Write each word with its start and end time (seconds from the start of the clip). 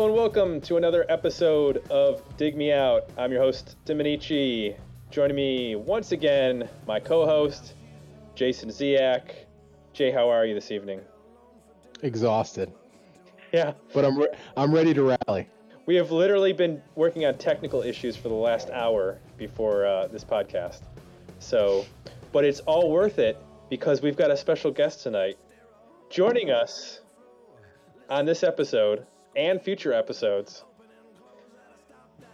Hello 0.00 0.08
and 0.08 0.16
welcome 0.16 0.62
to 0.62 0.78
another 0.78 1.04
episode 1.10 1.86
of 1.90 2.22
Dig 2.38 2.56
Me 2.56 2.72
Out. 2.72 3.10
I'm 3.18 3.30
your 3.30 3.42
host, 3.42 3.76
Dominici. 3.84 4.74
Joining 5.10 5.36
me 5.36 5.76
once 5.76 6.12
again, 6.12 6.66
my 6.86 6.98
co-host, 6.98 7.74
Jason 8.34 8.70
Ziak. 8.70 9.30
Jay, 9.92 10.10
how 10.10 10.30
are 10.30 10.46
you 10.46 10.54
this 10.54 10.70
evening? 10.70 11.02
Exhausted, 12.02 12.72
Yeah, 13.52 13.74
but 13.92 14.06
I'm 14.06 14.16
re- 14.18 14.30
I'm 14.56 14.72
ready 14.72 14.94
to 14.94 15.02
rally. 15.28 15.50
we 15.84 15.96
have 15.96 16.10
literally 16.10 16.54
been 16.54 16.80
working 16.94 17.26
on 17.26 17.36
technical 17.36 17.82
issues 17.82 18.16
for 18.16 18.28
the 18.30 18.34
last 18.34 18.70
hour 18.70 19.18
before 19.36 19.84
uh, 19.84 20.06
this 20.06 20.24
podcast. 20.24 20.80
So, 21.40 21.84
but 22.32 22.46
it's 22.46 22.60
all 22.60 22.90
worth 22.90 23.18
it 23.18 23.36
because 23.68 24.00
we've 24.00 24.16
got 24.16 24.30
a 24.30 24.36
special 24.38 24.70
guest 24.70 25.02
tonight. 25.02 25.36
Joining 26.08 26.50
us 26.50 27.02
on 28.08 28.24
this 28.24 28.42
episode 28.42 29.06
and 29.36 29.60
future 29.60 29.92
episodes, 29.92 30.64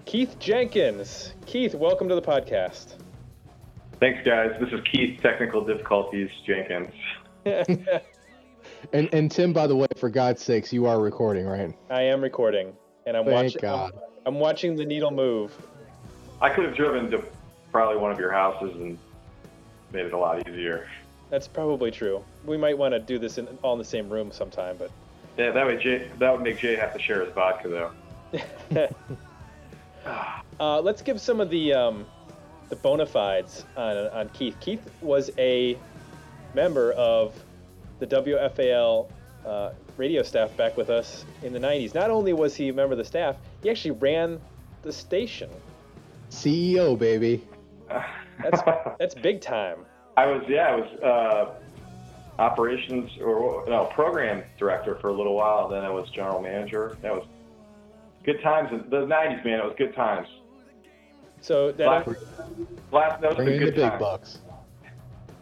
Keith 0.05 0.39
Jenkins. 0.39 1.35
Keith, 1.47 1.75
welcome 1.75 2.09
to 2.09 2.15
the 2.15 2.23
podcast. 2.23 2.95
Thanks, 3.99 4.25
guys. 4.25 4.53
This 4.61 4.71
is 4.73 4.81
Keith, 4.93 5.21
Technical 5.23 5.65
Difficulties 5.65 6.31
Jenkins. 6.47 6.93
And 8.93 9.09
and 9.13 9.31
Tim, 9.31 9.53
by 9.53 9.67
the 9.67 9.77
way, 9.77 9.87
for 9.97 10.09
God's 10.09 10.43
sakes, 10.43 10.73
you 10.73 10.87
are 10.87 11.01
recording, 11.01 11.47
right? 11.47 11.75
I 11.91 12.03
am 12.03 12.21
recording, 12.21 12.73
and 13.07 13.17
I'm 13.17 13.25
Thank 13.25 13.35
watching. 13.35 13.61
God. 13.61 13.93
I'm, 13.95 14.35
I'm 14.35 14.41
watching 14.41 14.77
the 14.77 14.85
needle 14.85 15.11
move. 15.11 15.57
I 16.41 16.51
could 16.51 16.65
have 16.65 16.77
driven 16.77 17.11
to 17.11 17.25
probably 17.73 17.97
one 17.97 18.13
of 18.13 18.19
your 18.19 18.33
houses 18.33 18.75
and 18.77 18.99
made 19.93 20.07
it 20.07 20.13
a 20.13 20.19
lot 20.19 20.47
easier. 20.49 20.89
That's 21.31 21.49
probably 21.49 21.91
true. 21.91 22.25
We 22.45 22.57
might 22.57 22.77
want 22.77 22.93
to 22.93 23.01
do 23.01 23.19
this 23.19 23.39
in, 23.39 23.47
all 23.63 23.73
in 23.73 23.79
the 23.79 23.85
same 23.85 24.09
room 24.09 24.31
sometime, 24.31 24.77
but 24.79 24.91
Yeah, 25.37 25.51
that 25.51 25.67
way 25.67 25.77
Jay, 25.77 26.11
that 26.19 26.33
would 26.33 26.43
make 26.43 26.59
Jay 26.59 26.77
have 26.77 26.93
to 26.95 26.99
share 26.99 27.25
his 27.25 27.33
vodka 27.35 27.69
though. 27.69 28.89
uh, 30.61 30.81
let's 30.81 31.03
give 31.03 31.21
some 31.21 31.41
of 31.41 31.51
the 31.51 31.73
um, 31.73 32.07
the 32.69 32.77
bona 32.77 33.07
fides 33.07 33.65
on, 33.77 33.97
on 33.97 34.29
Keith. 34.31 34.57
Keith 34.61 34.91
was 35.01 35.31
a 35.39 35.79
member 36.55 36.93
of 36.93 37.35
the 37.99 38.07
WFAL 38.07 39.09
uh, 39.47 39.71
radio 39.97 40.23
staff 40.23 40.57
back 40.57 40.77
with 40.77 40.91
us 40.91 41.25
in 41.43 41.53
the 41.53 41.59
90s. 41.59 41.95
Not 41.95 42.11
only 42.11 42.33
was 42.33 42.55
he 42.55 42.69
a 42.69 42.73
member 42.73 42.93
of 42.93 42.99
the 42.99 43.05
staff, 43.05 43.37
he 43.63 43.71
actually 43.71 43.93
ran 43.93 44.41
the 44.83 44.93
station. 44.93 45.49
CEO, 46.31 46.99
baby. 46.99 47.47
That's 48.43 48.61
that's 48.99 49.15
big 49.15 49.41
time. 49.41 49.85
I 50.17 50.27
was 50.27 50.43
yeah, 50.49 50.69
I 50.69 50.77
was 50.77 51.01
uh, 51.03 51.66
operations 52.39 53.11
or 53.23 53.65
no 53.69 53.87
program 53.87 54.43
director 54.59 54.97
for 55.01 55.09
a 55.09 55.13
little 55.13 55.35
while. 55.35 55.69
Then 55.69 55.83
I 55.85 55.91
was 55.91 56.09
general 56.11 56.41
manager. 56.41 56.97
That 57.03 57.13
was 57.15 57.25
good 58.25 58.41
times. 58.43 58.71
in 58.73 58.89
The 58.91 59.07
'90s, 59.07 59.45
man, 59.45 59.61
it 59.61 59.65
was 59.65 59.75
good 59.79 59.95
times. 59.95 60.29
So 61.41 61.71
that 61.73 61.87
Last, 61.87 62.09
last 62.93 63.23
note's 63.23 63.37
Bring 63.37 63.49
in 63.49 63.53
the 63.55 63.65
good 63.67 63.75
big 63.77 63.91
time. 63.91 63.99
bucks. 63.99 64.39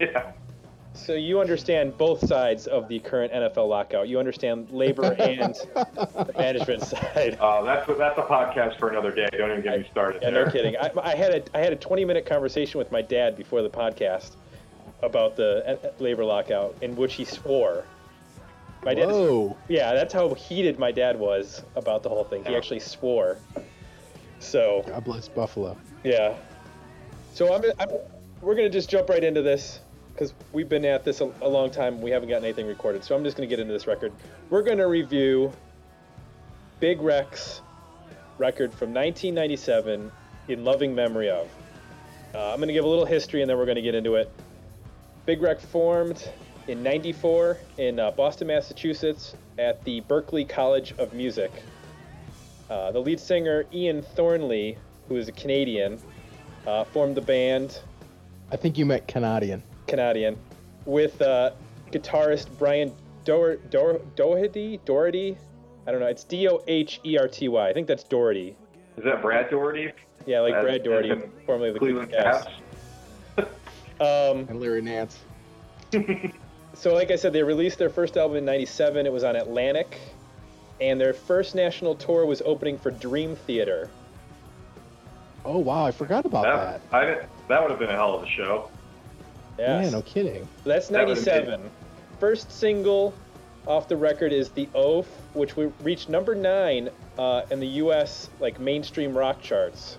Yeah. 0.01 0.33
so 0.93 1.13
you 1.13 1.41
understand 1.41 1.97
both 1.97 2.27
sides 2.27 2.67
of 2.67 2.89
the 2.89 2.99
current 2.99 3.33
NFL 3.33 3.69
lockout. 3.69 4.09
You 4.09 4.19
understand 4.19 4.69
labor 4.73 5.13
and 5.21 5.55
the 5.55 6.33
management 6.37 6.83
side. 6.83 7.37
Uh, 7.41 7.63
that's 7.63 7.87
that's 7.97 8.19
a 8.19 8.23
podcast 8.23 8.77
for 8.81 8.89
another 8.91 9.13
day. 9.13 9.29
Don't 9.39 9.51
even 9.53 9.63
get 9.63 9.79
me 9.79 9.87
started. 9.93 10.21
Yeah, 10.23 10.31
there. 10.31 10.47
no 10.47 10.51
kidding. 10.51 10.77
I, 10.77 10.91
I 11.01 11.15
had 11.15 11.33
a 11.33 11.57
I 11.57 11.61
had 11.61 11.73
a 11.73 11.77
20 11.77 12.05
minute 12.05 12.27
conversation 12.27 12.79
with 12.79 12.91
my 12.91 13.03
dad 13.03 13.37
before 13.37 13.63
the 13.63 13.71
podcast 13.71 14.33
about 15.07 15.37
the 15.37 15.79
uh, 15.83 15.91
labor 15.99 16.25
lockout, 16.25 16.77
in 16.81 16.97
which 16.97 17.15
he 17.15 17.25
swore. 17.25 17.85
My 18.85 18.95
dad, 18.95 19.09
Whoa. 19.09 19.57
yeah, 19.69 19.95
that's 19.95 20.13
how 20.13 20.35
heated 20.35 20.79
my 20.79 20.93
dad 20.93 21.19
was 21.19 21.63
about 21.75 22.03
the 22.03 22.09
whole 22.11 22.25
thing. 22.25 22.45
He 22.45 22.55
actually 22.55 22.81
swore. 22.81 23.39
So 24.41 24.85
God 24.87 25.05
bless 25.05 25.29
Buffalo. 25.29 25.77
yeah. 26.03 26.35
So 27.33 27.55
I'm, 27.55 27.65
I'm 27.79 27.89
we're 28.43 28.55
gonna 28.55 28.69
just 28.69 28.91
jump 28.91 29.09
right 29.09 29.25
into 29.25 29.41
this 29.43 29.81
because 30.13 30.35
we've 30.53 30.69
been 30.69 30.85
at 30.85 31.03
this 31.03 31.21
a, 31.23 31.33
a 31.41 31.49
long 31.49 31.71
time. 31.71 32.01
We 32.03 32.11
haven't 32.11 32.29
gotten 32.29 32.45
anything 32.45 32.67
recorded, 32.67 33.03
so 33.05 33.17
I'm 33.17 33.25
just 33.25 33.37
gonna 33.37 33.47
get 33.47 33.59
into 33.59 33.73
this 33.73 33.87
record. 33.87 34.13
We're 34.51 34.63
gonna 34.63 34.87
review 34.87 35.51
Big 36.79 37.01
Wreck's 37.01 37.63
record 38.37 38.71
from 38.73 38.93
1997 38.93 40.13
in 40.49 40.65
loving 40.65 40.95
memory 40.95 41.31
of. 41.31 41.49
Uh, 42.35 42.53
I'm 42.53 42.61
gonna 42.61 42.73
give 42.73 42.85
a 42.85 42.89
little 42.89 43.07
history 43.07 43.41
and 43.41 43.49
then 43.49 43.57
we're 43.57 43.67
gonna 43.67 43.81
get 43.81 43.95
into 43.95 44.17
it. 44.17 44.31
Big 45.27 45.41
Wreck 45.41 45.61
formed 45.61 46.29
in 46.69 46.83
'94 46.83 47.59
in 47.79 47.99
uh, 47.99 48.11
Boston, 48.11 48.49
Massachusetts, 48.49 49.35
at 49.59 49.83
the 49.85 50.01
Berklee 50.03 50.49
College 50.49 50.95
of 50.99 51.13
Music. 51.15 51.51
Uh, 52.71 52.91
the 52.93 52.99
lead 52.99 53.21
singer 53.21 53.65
Ian 53.73 54.03
Thornley, 54.03 54.77
who 55.09 55.17
is 55.17 55.29
a 55.29 55.33
Canadian, 55.33 55.99
uh, 56.67 56.85
formed 56.85 57.15
the 57.17 57.21
band 57.21 57.81
I 58.51 58.57
think 58.57 58.79
you 58.79 58.87
meant 58.87 59.07
Canadian. 59.09 59.63
Canadian 59.87 60.37
with 60.85 61.21
uh, 61.23 61.51
guitarist 61.91 62.49
Brian 62.59 62.93
Dor- 63.25 63.57
Dor- 63.71 64.01
Doherty. 64.17 64.81
Doherty, 64.85 65.37
I 65.87 65.91
don't 65.93 66.01
know. 66.01 66.07
It's 66.07 66.25
D 66.25 66.49
O 66.49 66.63
H 66.67 67.01
E 67.05 67.17
R 67.19 67.27
T 67.29 67.49
Y. 67.49 67.69
I 67.69 67.73
think 67.73 67.87
that's 67.87 68.05
Doherty. 68.05 68.55
Is 68.97 69.05
that 69.05 69.23
Brad 69.23 69.51
Daugherty? 69.51 69.93
Yeah, 70.27 70.41
like 70.41 70.55
As- 70.55 70.63
Brad 70.63 70.85
Daugherty, 70.85 71.15
formerly 71.47 71.69
of 71.69 71.75
the 71.75 71.81
Cleveland 71.81 72.13
Cavs. 72.13 72.47
Cavs. 73.99 74.31
Um, 74.33 74.47
And 74.49 74.61
Larry 74.61 74.83
Nance. 74.83 75.19
so, 76.75 76.95
like 76.95 77.11
I 77.11 77.17
said, 77.17 77.33
they 77.33 77.43
released 77.43 77.79
their 77.79 77.91
first 77.91 78.17
album 78.17 78.37
in 78.39 78.45
'97. 78.45 79.07
It 79.07 79.13
was 79.13 79.25
on 79.25 79.37
Atlantic, 79.37 79.99
and 80.81 81.01
their 81.01 81.13
first 81.13 81.55
national 81.55 81.95
tour 81.95 82.27
was 82.27 82.43
opening 82.45 82.79
for 82.79 82.91
Dream 82.91 83.37
Theater. 83.37 83.91
Oh 85.45 85.59
wow, 85.59 85.85
I 85.85 85.91
forgot 85.91 86.25
about 86.25 86.45
that. 86.45 86.91
That, 86.91 86.97
I, 86.97 87.27
that 87.49 87.63
would 87.63 87.71
have 87.71 87.79
been 87.79 87.91
a 87.91 87.97
hell 87.97 88.15
of 88.15 88.23
a 88.23 88.29
show. 88.29 88.71
Yes. 89.59 89.85
Yeah, 89.85 89.91
no 89.91 90.03
kidding. 90.03 90.49
That's 90.65 90.89
That 90.89 91.07
97. 91.07 91.61
First 92.19 92.51
single 92.51 93.15
off 93.67 93.89
the 93.89 93.97
record 93.97 94.33
is 94.33 94.51
The 94.51 94.69
Oaf, 94.75 95.07
which 95.35 95.57
we 95.57 95.67
reached 95.83 96.09
number 96.09 96.35
nine 96.35 96.91
uh, 97.19 97.43
in 97.51 97.61
the 97.61 97.67
U.S. 97.67 98.31
like 98.41 98.59
mainstream 98.59 99.17
rock 99.17 99.41
charts. 99.41 99.99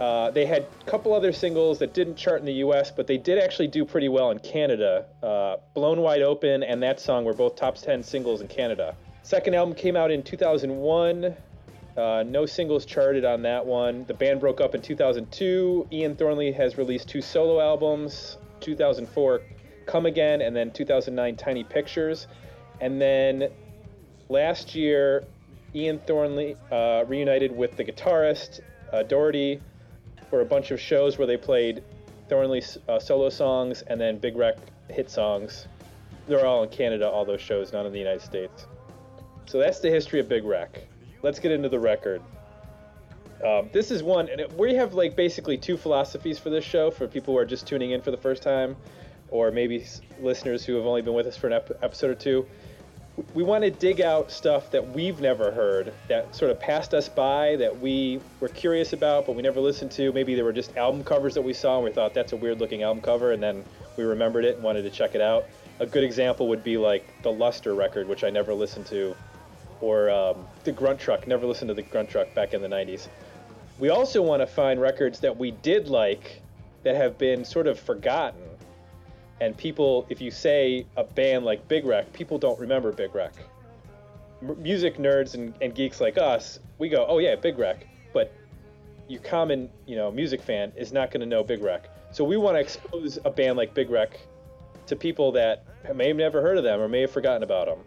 Uh, 0.00 0.30
they 0.30 0.44
had 0.44 0.66
a 0.80 0.90
couple 0.90 1.14
other 1.14 1.32
singles 1.32 1.78
that 1.78 1.94
didn't 1.94 2.16
chart 2.16 2.40
in 2.40 2.46
the 2.46 2.54
U.S., 2.54 2.90
but 2.90 3.06
they 3.06 3.16
did 3.16 3.38
actually 3.38 3.68
do 3.68 3.84
pretty 3.84 4.08
well 4.08 4.30
in 4.30 4.38
Canada. 4.38 5.06
Uh, 5.22 5.56
Blown 5.74 6.00
Wide 6.00 6.22
Open 6.22 6.62
and 6.62 6.82
that 6.82 7.00
song 7.00 7.24
were 7.24 7.32
both 7.32 7.56
top 7.56 7.76
10 7.76 8.02
singles 8.02 8.40
in 8.42 8.48
Canada. 8.48 8.94
Second 9.22 9.54
album 9.54 9.74
came 9.74 9.96
out 9.96 10.10
in 10.10 10.22
2001. 10.22 11.34
Uh, 11.96 12.24
no 12.26 12.44
singles 12.44 12.84
charted 12.84 13.24
on 13.24 13.40
that 13.42 13.64
one. 13.64 14.04
The 14.04 14.12
band 14.12 14.40
broke 14.40 14.60
up 14.60 14.74
in 14.74 14.82
2002. 14.82 15.88
Ian 15.90 16.14
Thornley 16.14 16.52
has 16.52 16.76
released 16.76 17.08
two 17.08 17.22
solo 17.22 17.60
albums 17.60 18.36
2004, 18.60 19.40
Come 19.86 20.06
Again, 20.06 20.42
and 20.42 20.54
then 20.54 20.70
2009, 20.70 21.36
Tiny 21.36 21.64
Pictures. 21.64 22.26
And 22.80 23.00
then 23.00 23.48
last 24.28 24.74
year, 24.74 25.24
Ian 25.74 26.00
Thornley 26.00 26.56
uh, 26.70 27.04
reunited 27.06 27.56
with 27.56 27.76
the 27.76 27.84
guitarist 27.84 28.60
uh, 28.92 29.02
Doherty 29.02 29.60
for 30.30 30.40
a 30.40 30.44
bunch 30.44 30.70
of 30.70 30.80
shows 30.80 31.18
where 31.18 31.26
they 31.26 31.36
played 31.36 31.82
Thornley's 32.28 32.78
uh, 32.88 32.98
solo 32.98 33.30
songs 33.30 33.82
and 33.82 34.00
then 34.00 34.18
Big 34.18 34.36
Wreck 34.36 34.58
hit 34.88 35.10
songs. 35.10 35.66
They're 36.28 36.44
all 36.44 36.64
in 36.64 36.70
Canada, 36.70 37.08
all 37.08 37.24
those 37.24 37.40
shows, 37.40 37.72
not 37.72 37.86
in 37.86 37.92
the 37.92 37.98
United 37.98 38.22
States. 38.22 38.66
So 39.46 39.58
that's 39.58 39.78
the 39.80 39.90
history 39.90 40.18
of 40.18 40.28
Big 40.28 40.44
Wreck. 40.44 40.86
Let's 41.22 41.38
get 41.38 41.52
into 41.52 41.68
the 41.68 41.78
record. 41.78 42.20
Um, 43.44 43.68
this 43.72 43.90
is 43.90 44.02
one, 44.02 44.28
and 44.28 44.40
it, 44.40 44.52
we 44.54 44.74
have 44.74 44.94
like 44.94 45.14
basically 45.14 45.56
two 45.58 45.76
philosophies 45.76 46.38
for 46.38 46.50
this 46.50 46.64
show 46.64 46.90
for 46.90 47.06
people 47.06 47.34
who 47.34 47.38
are 47.38 47.44
just 47.44 47.66
tuning 47.66 47.90
in 47.90 48.00
for 48.00 48.10
the 48.10 48.16
first 48.16 48.42
time, 48.42 48.76
or 49.30 49.50
maybe 49.50 49.84
listeners 50.20 50.64
who 50.64 50.74
have 50.74 50.86
only 50.86 51.02
been 51.02 51.14
with 51.14 51.26
us 51.26 51.36
for 51.36 51.46
an 51.48 51.52
ep- 51.52 51.78
episode 51.82 52.10
or 52.10 52.14
two. 52.14 52.46
We 53.34 53.42
want 53.42 53.64
to 53.64 53.70
dig 53.70 54.00
out 54.00 54.30
stuff 54.30 54.70
that 54.72 54.90
we've 54.90 55.20
never 55.20 55.50
heard, 55.50 55.92
that 56.08 56.34
sort 56.34 56.50
of 56.50 56.60
passed 56.60 56.92
us 56.92 57.08
by, 57.08 57.56
that 57.56 57.80
we 57.80 58.20
were 58.40 58.48
curious 58.48 58.92
about, 58.92 59.26
but 59.26 59.34
we 59.34 59.42
never 59.42 59.60
listened 59.60 59.90
to. 59.92 60.12
Maybe 60.12 60.34
there 60.34 60.44
were 60.44 60.52
just 60.52 60.76
album 60.76 61.02
covers 61.02 61.34
that 61.34 61.42
we 61.42 61.52
saw 61.54 61.76
and 61.76 61.84
we 61.84 61.92
thought 61.92 62.12
that's 62.12 62.32
a 62.32 62.36
weird 62.36 62.60
looking 62.60 62.82
album 62.82 63.02
cover, 63.02 63.32
and 63.32 63.42
then 63.42 63.64
we 63.96 64.04
remembered 64.04 64.44
it 64.44 64.56
and 64.56 64.64
wanted 64.64 64.82
to 64.82 64.90
check 64.90 65.14
it 65.14 65.20
out. 65.22 65.46
A 65.80 65.86
good 65.86 66.04
example 66.04 66.48
would 66.48 66.62
be 66.62 66.76
like 66.76 67.06
the 67.22 67.32
Luster 67.32 67.74
record, 67.74 68.08
which 68.08 68.24
I 68.24 68.30
never 68.30 68.52
listened 68.52 68.86
to, 68.86 69.16
or 69.80 70.10
um, 70.10 70.46
the 70.64 70.72
Grunt 70.72 70.98
Truck. 70.98 71.26
Never 71.26 71.46
listened 71.46 71.68
to 71.68 71.74
the 71.74 71.82
Grunt 71.82 72.10
Truck 72.10 72.34
back 72.34 72.54
in 72.54 72.62
the 72.62 72.68
90s. 72.68 73.08
We 73.78 73.90
also 73.90 74.22
want 74.22 74.40
to 74.40 74.46
find 74.46 74.80
records 74.80 75.20
that 75.20 75.36
we 75.36 75.50
did 75.50 75.88
like 75.88 76.42
that 76.82 76.96
have 76.96 77.18
been 77.18 77.44
sort 77.44 77.66
of 77.66 77.78
forgotten. 77.78 78.40
And 79.40 79.56
people, 79.56 80.06
if 80.08 80.20
you 80.20 80.30
say 80.30 80.86
a 80.96 81.04
band 81.04 81.44
like 81.44 81.66
Big 81.68 81.84
Wreck, 81.84 82.12
people 82.12 82.38
don't 82.38 82.58
remember 82.58 82.92
Big 82.92 83.14
Wreck. 83.14 83.34
M- 84.42 84.60
music 84.62 84.96
nerds 84.96 85.34
and, 85.34 85.54
and 85.60 85.74
geeks 85.74 86.00
like 86.00 86.16
us, 86.16 86.58
we 86.78 86.88
go, 86.88 87.06
oh 87.08 87.18
yeah, 87.18 87.36
Big 87.36 87.58
Wreck. 87.58 87.86
But 88.12 88.32
your 89.08 89.20
common, 89.20 89.68
you 89.86 89.96
know, 89.96 90.10
music 90.10 90.40
fan 90.42 90.72
is 90.76 90.92
not 90.92 91.10
going 91.10 91.20
to 91.20 91.26
know 91.26 91.44
Big 91.44 91.62
Wreck. 91.62 91.88
So 92.12 92.24
we 92.24 92.36
want 92.36 92.56
to 92.56 92.60
expose 92.60 93.18
a 93.24 93.30
band 93.30 93.58
like 93.58 93.74
Big 93.74 93.90
Wreck 93.90 94.18
to 94.86 94.96
people 94.96 95.32
that 95.32 95.64
may 95.94 96.08
have 96.08 96.16
never 96.16 96.40
heard 96.40 96.56
of 96.56 96.64
them 96.64 96.80
or 96.80 96.88
may 96.88 97.02
have 97.02 97.10
forgotten 97.10 97.42
about 97.42 97.66
them. 97.66 97.78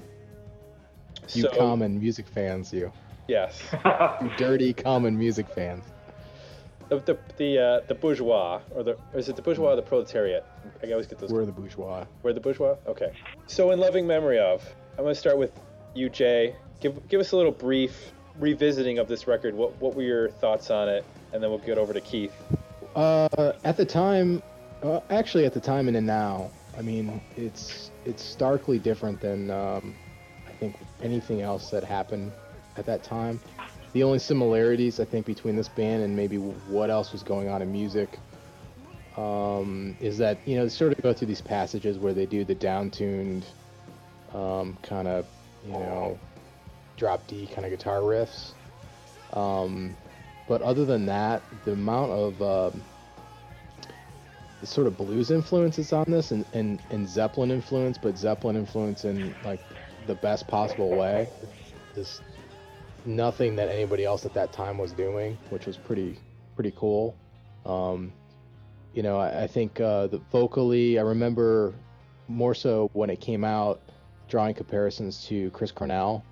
You 1.34 1.44
So- 1.44 1.50
common 1.58 2.00
music 2.00 2.28
fans, 2.28 2.72
you. 2.72 2.92
Yes. 3.28 3.62
You 4.22 4.32
dirty 4.38 4.74
common 4.74 5.18
music 5.18 5.48
fans. 5.50 5.84
The 6.90 6.98
the 7.00 7.18
the, 7.38 7.60
uh, 7.60 7.80
the 7.88 7.96
bourgeois 7.96 8.62
or 8.72 8.84
the 8.84 8.98
or 9.14 9.20
is 9.20 9.30
it 9.30 9.36
the 9.36 9.42
bourgeois 9.42 9.74
or 9.74 9.76
the 9.76 9.82
proletariat? 9.82 10.46
I 10.84 10.92
always 10.92 11.08
get 11.08 11.20
those. 11.20 11.32
We're 11.32 11.46
the 11.46 11.52
bourgeois. 11.52 12.06
We're 12.24 12.34
the 12.34 12.40
bourgeois. 12.40 12.76
Okay. 12.88 13.14
So 13.48 13.72
in 13.72 13.80
loving 13.80 14.08
memory 14.08 14.40
of, 14.40 14.68
I'm 14.98 15.04
gonna 15.04 15.16
start 15.16 15.38
with 15.38 15.52
you, 15.94 16.10
Jay. 16.10 16.56
Give 16.80 17.08
give 17.08 17.20
us 17.20 17.32
a 17.32 17.38
little 17.38 17.52
brief 17.52 18.12
revisiting 18.40 18.98
of 18.98 19.08
this 19.08 19.28
record. 19.28 19.54
What 19.54 19.80
what 19.80 19.96
were 19.96 20.02
your 20.02 20.30
thoughts 20.30 20.72
on 20.72 20.90
it? 20.90 21.06
And 21.32 21.44
then 21.44 21.52
we'll 21.52 21.60
get 21.60 21.78
over 21.78 21.94
to 21.94 22.02
Keith. 22.02 22.34
Uh, 22.96 23.54
at 23.64 23.78
the 23.78 23.86
time, 23.86 24.42
uh, 24.82 25.00
actually, 25.12 25.46
at 25.46 25.54
the 25.54 25.60
time 25.60 25.88
and 25.88 26.08
now, 26.08 26.50
I 26.78 26.82
mean, 26.82 27.22
it's 27.36 27.92
it's 28.06 28.24
starkly 28.24 28.80
different 28.80 29.22
than 29.22 29.52
um, 29.52 29.96
I 30.48 30.52
think 30.54 30.76
anything 31.04 31.42
else 31.42 31.70
that 31.70 31.84
happened 31.84 32.32
at 32.78 32.86
that 32.86 33.04
time. 33.04 33.40
The 33.94 34.04
only 34.04 34.20
similarities 34.20 35.00
I 35.00 35.06
think 35.06 35.26
between 35.26 35.56
this 35.56 35.68
band 35.68 36.04
and 36.04 36.16
maybe 36.16 36.38
what 36.38 36.90
else 36.90 37.12
was 37.12 37.24
going 37.24 37.50
on 37.50 37.62
in 37.62 37.72
music 37.72 38.20
um, 39.18 39.96
is 40.00 40.18
that 40.20 40.38
you 40.46 40.56
know 40.56 40.64
they 40.64 40.70
sort 40.70 40.92
of 40.92 41.02
go 41.02 41.14
through 41.14 41.28
these 41.28 41.42
passages 41.42 41.98
where 41.98 42.14
they 42.14 42.26
do 42.26 42.46
the 42.46 42.56
down-tuned 42.56 43.46
um, 44.34 44.78
kind 44.84 45.08
of 45.08 45.26
you 45.66 45.74
know 45.74 46.20
drop 46.98 47.26
D 47.28 47.48
kind 47.48 47.66
of 47.66 47.72
guitar 47.72 48.02
riffs. 48.02 48.52
Um, 49.34 49.96
but 50.48 50.62
other 50.62 50.86
than 50.86 51.06
that, 51.08 51.44
the 51.66 51.74
amount 51.74 52.12
of 52.12 52.42
um, 52.42 52.82
the 54.62 54.68
sort 54.68 54.88
of 54.88 54.98
blues 54.98 55.32
influences 55.32 55.94
on 55.94 56.06
this 56.08 56.32
and, 56.32 56.46
and, 56.54 56.82
and 56.90 57.08
Zeppelin 57.08 57.52
influence, 57.52 57.98
but 57.98 58.18
Zeppelin 58.18 58.56
influence 58.56 59.06
in 59.06 59.34
like 59.44 59.60
the 60.08 60.16
best 60.16 60.48
possible 60.48 60.90
way 60.90 61.30
is 61.96 62.22
nothing 63.06 63.56
that 63.56 63.70
anybody 63.70 64.06
else 64.06 64.26
at 64.26 64.34
that 64.34 64.52
time 64.52 64.78
was 64.78 64.92
doing, 64.92 65.38
which 65.50 65.66
was 65.66 65.78
pretty 65.78 66.18
pretty 66.56 66.74
cool. 66.76 67.16
Um, 67.66 68.12
you 68.94 69.04
know, 69.04 69.18
I, 69.18 69.44
I 69.44 69.48
think 69.48 69.80
uh, 69.80 70.08
the 70.08 70.18
vocally, 70.32 71.00
I 71.00 71.04
remember 71.04 71.74
more 72.28 72.54
so 72.54 72.90
when 72.94 73.10
it 73.10 73.20
came 73.20 73.44
out, 73.44 73.82
drawing 74.28 74.54
comparisons 74.54 75.26
to 75.28 75.50
Chris 75.52 75.72
Cornell. 75.72 76.24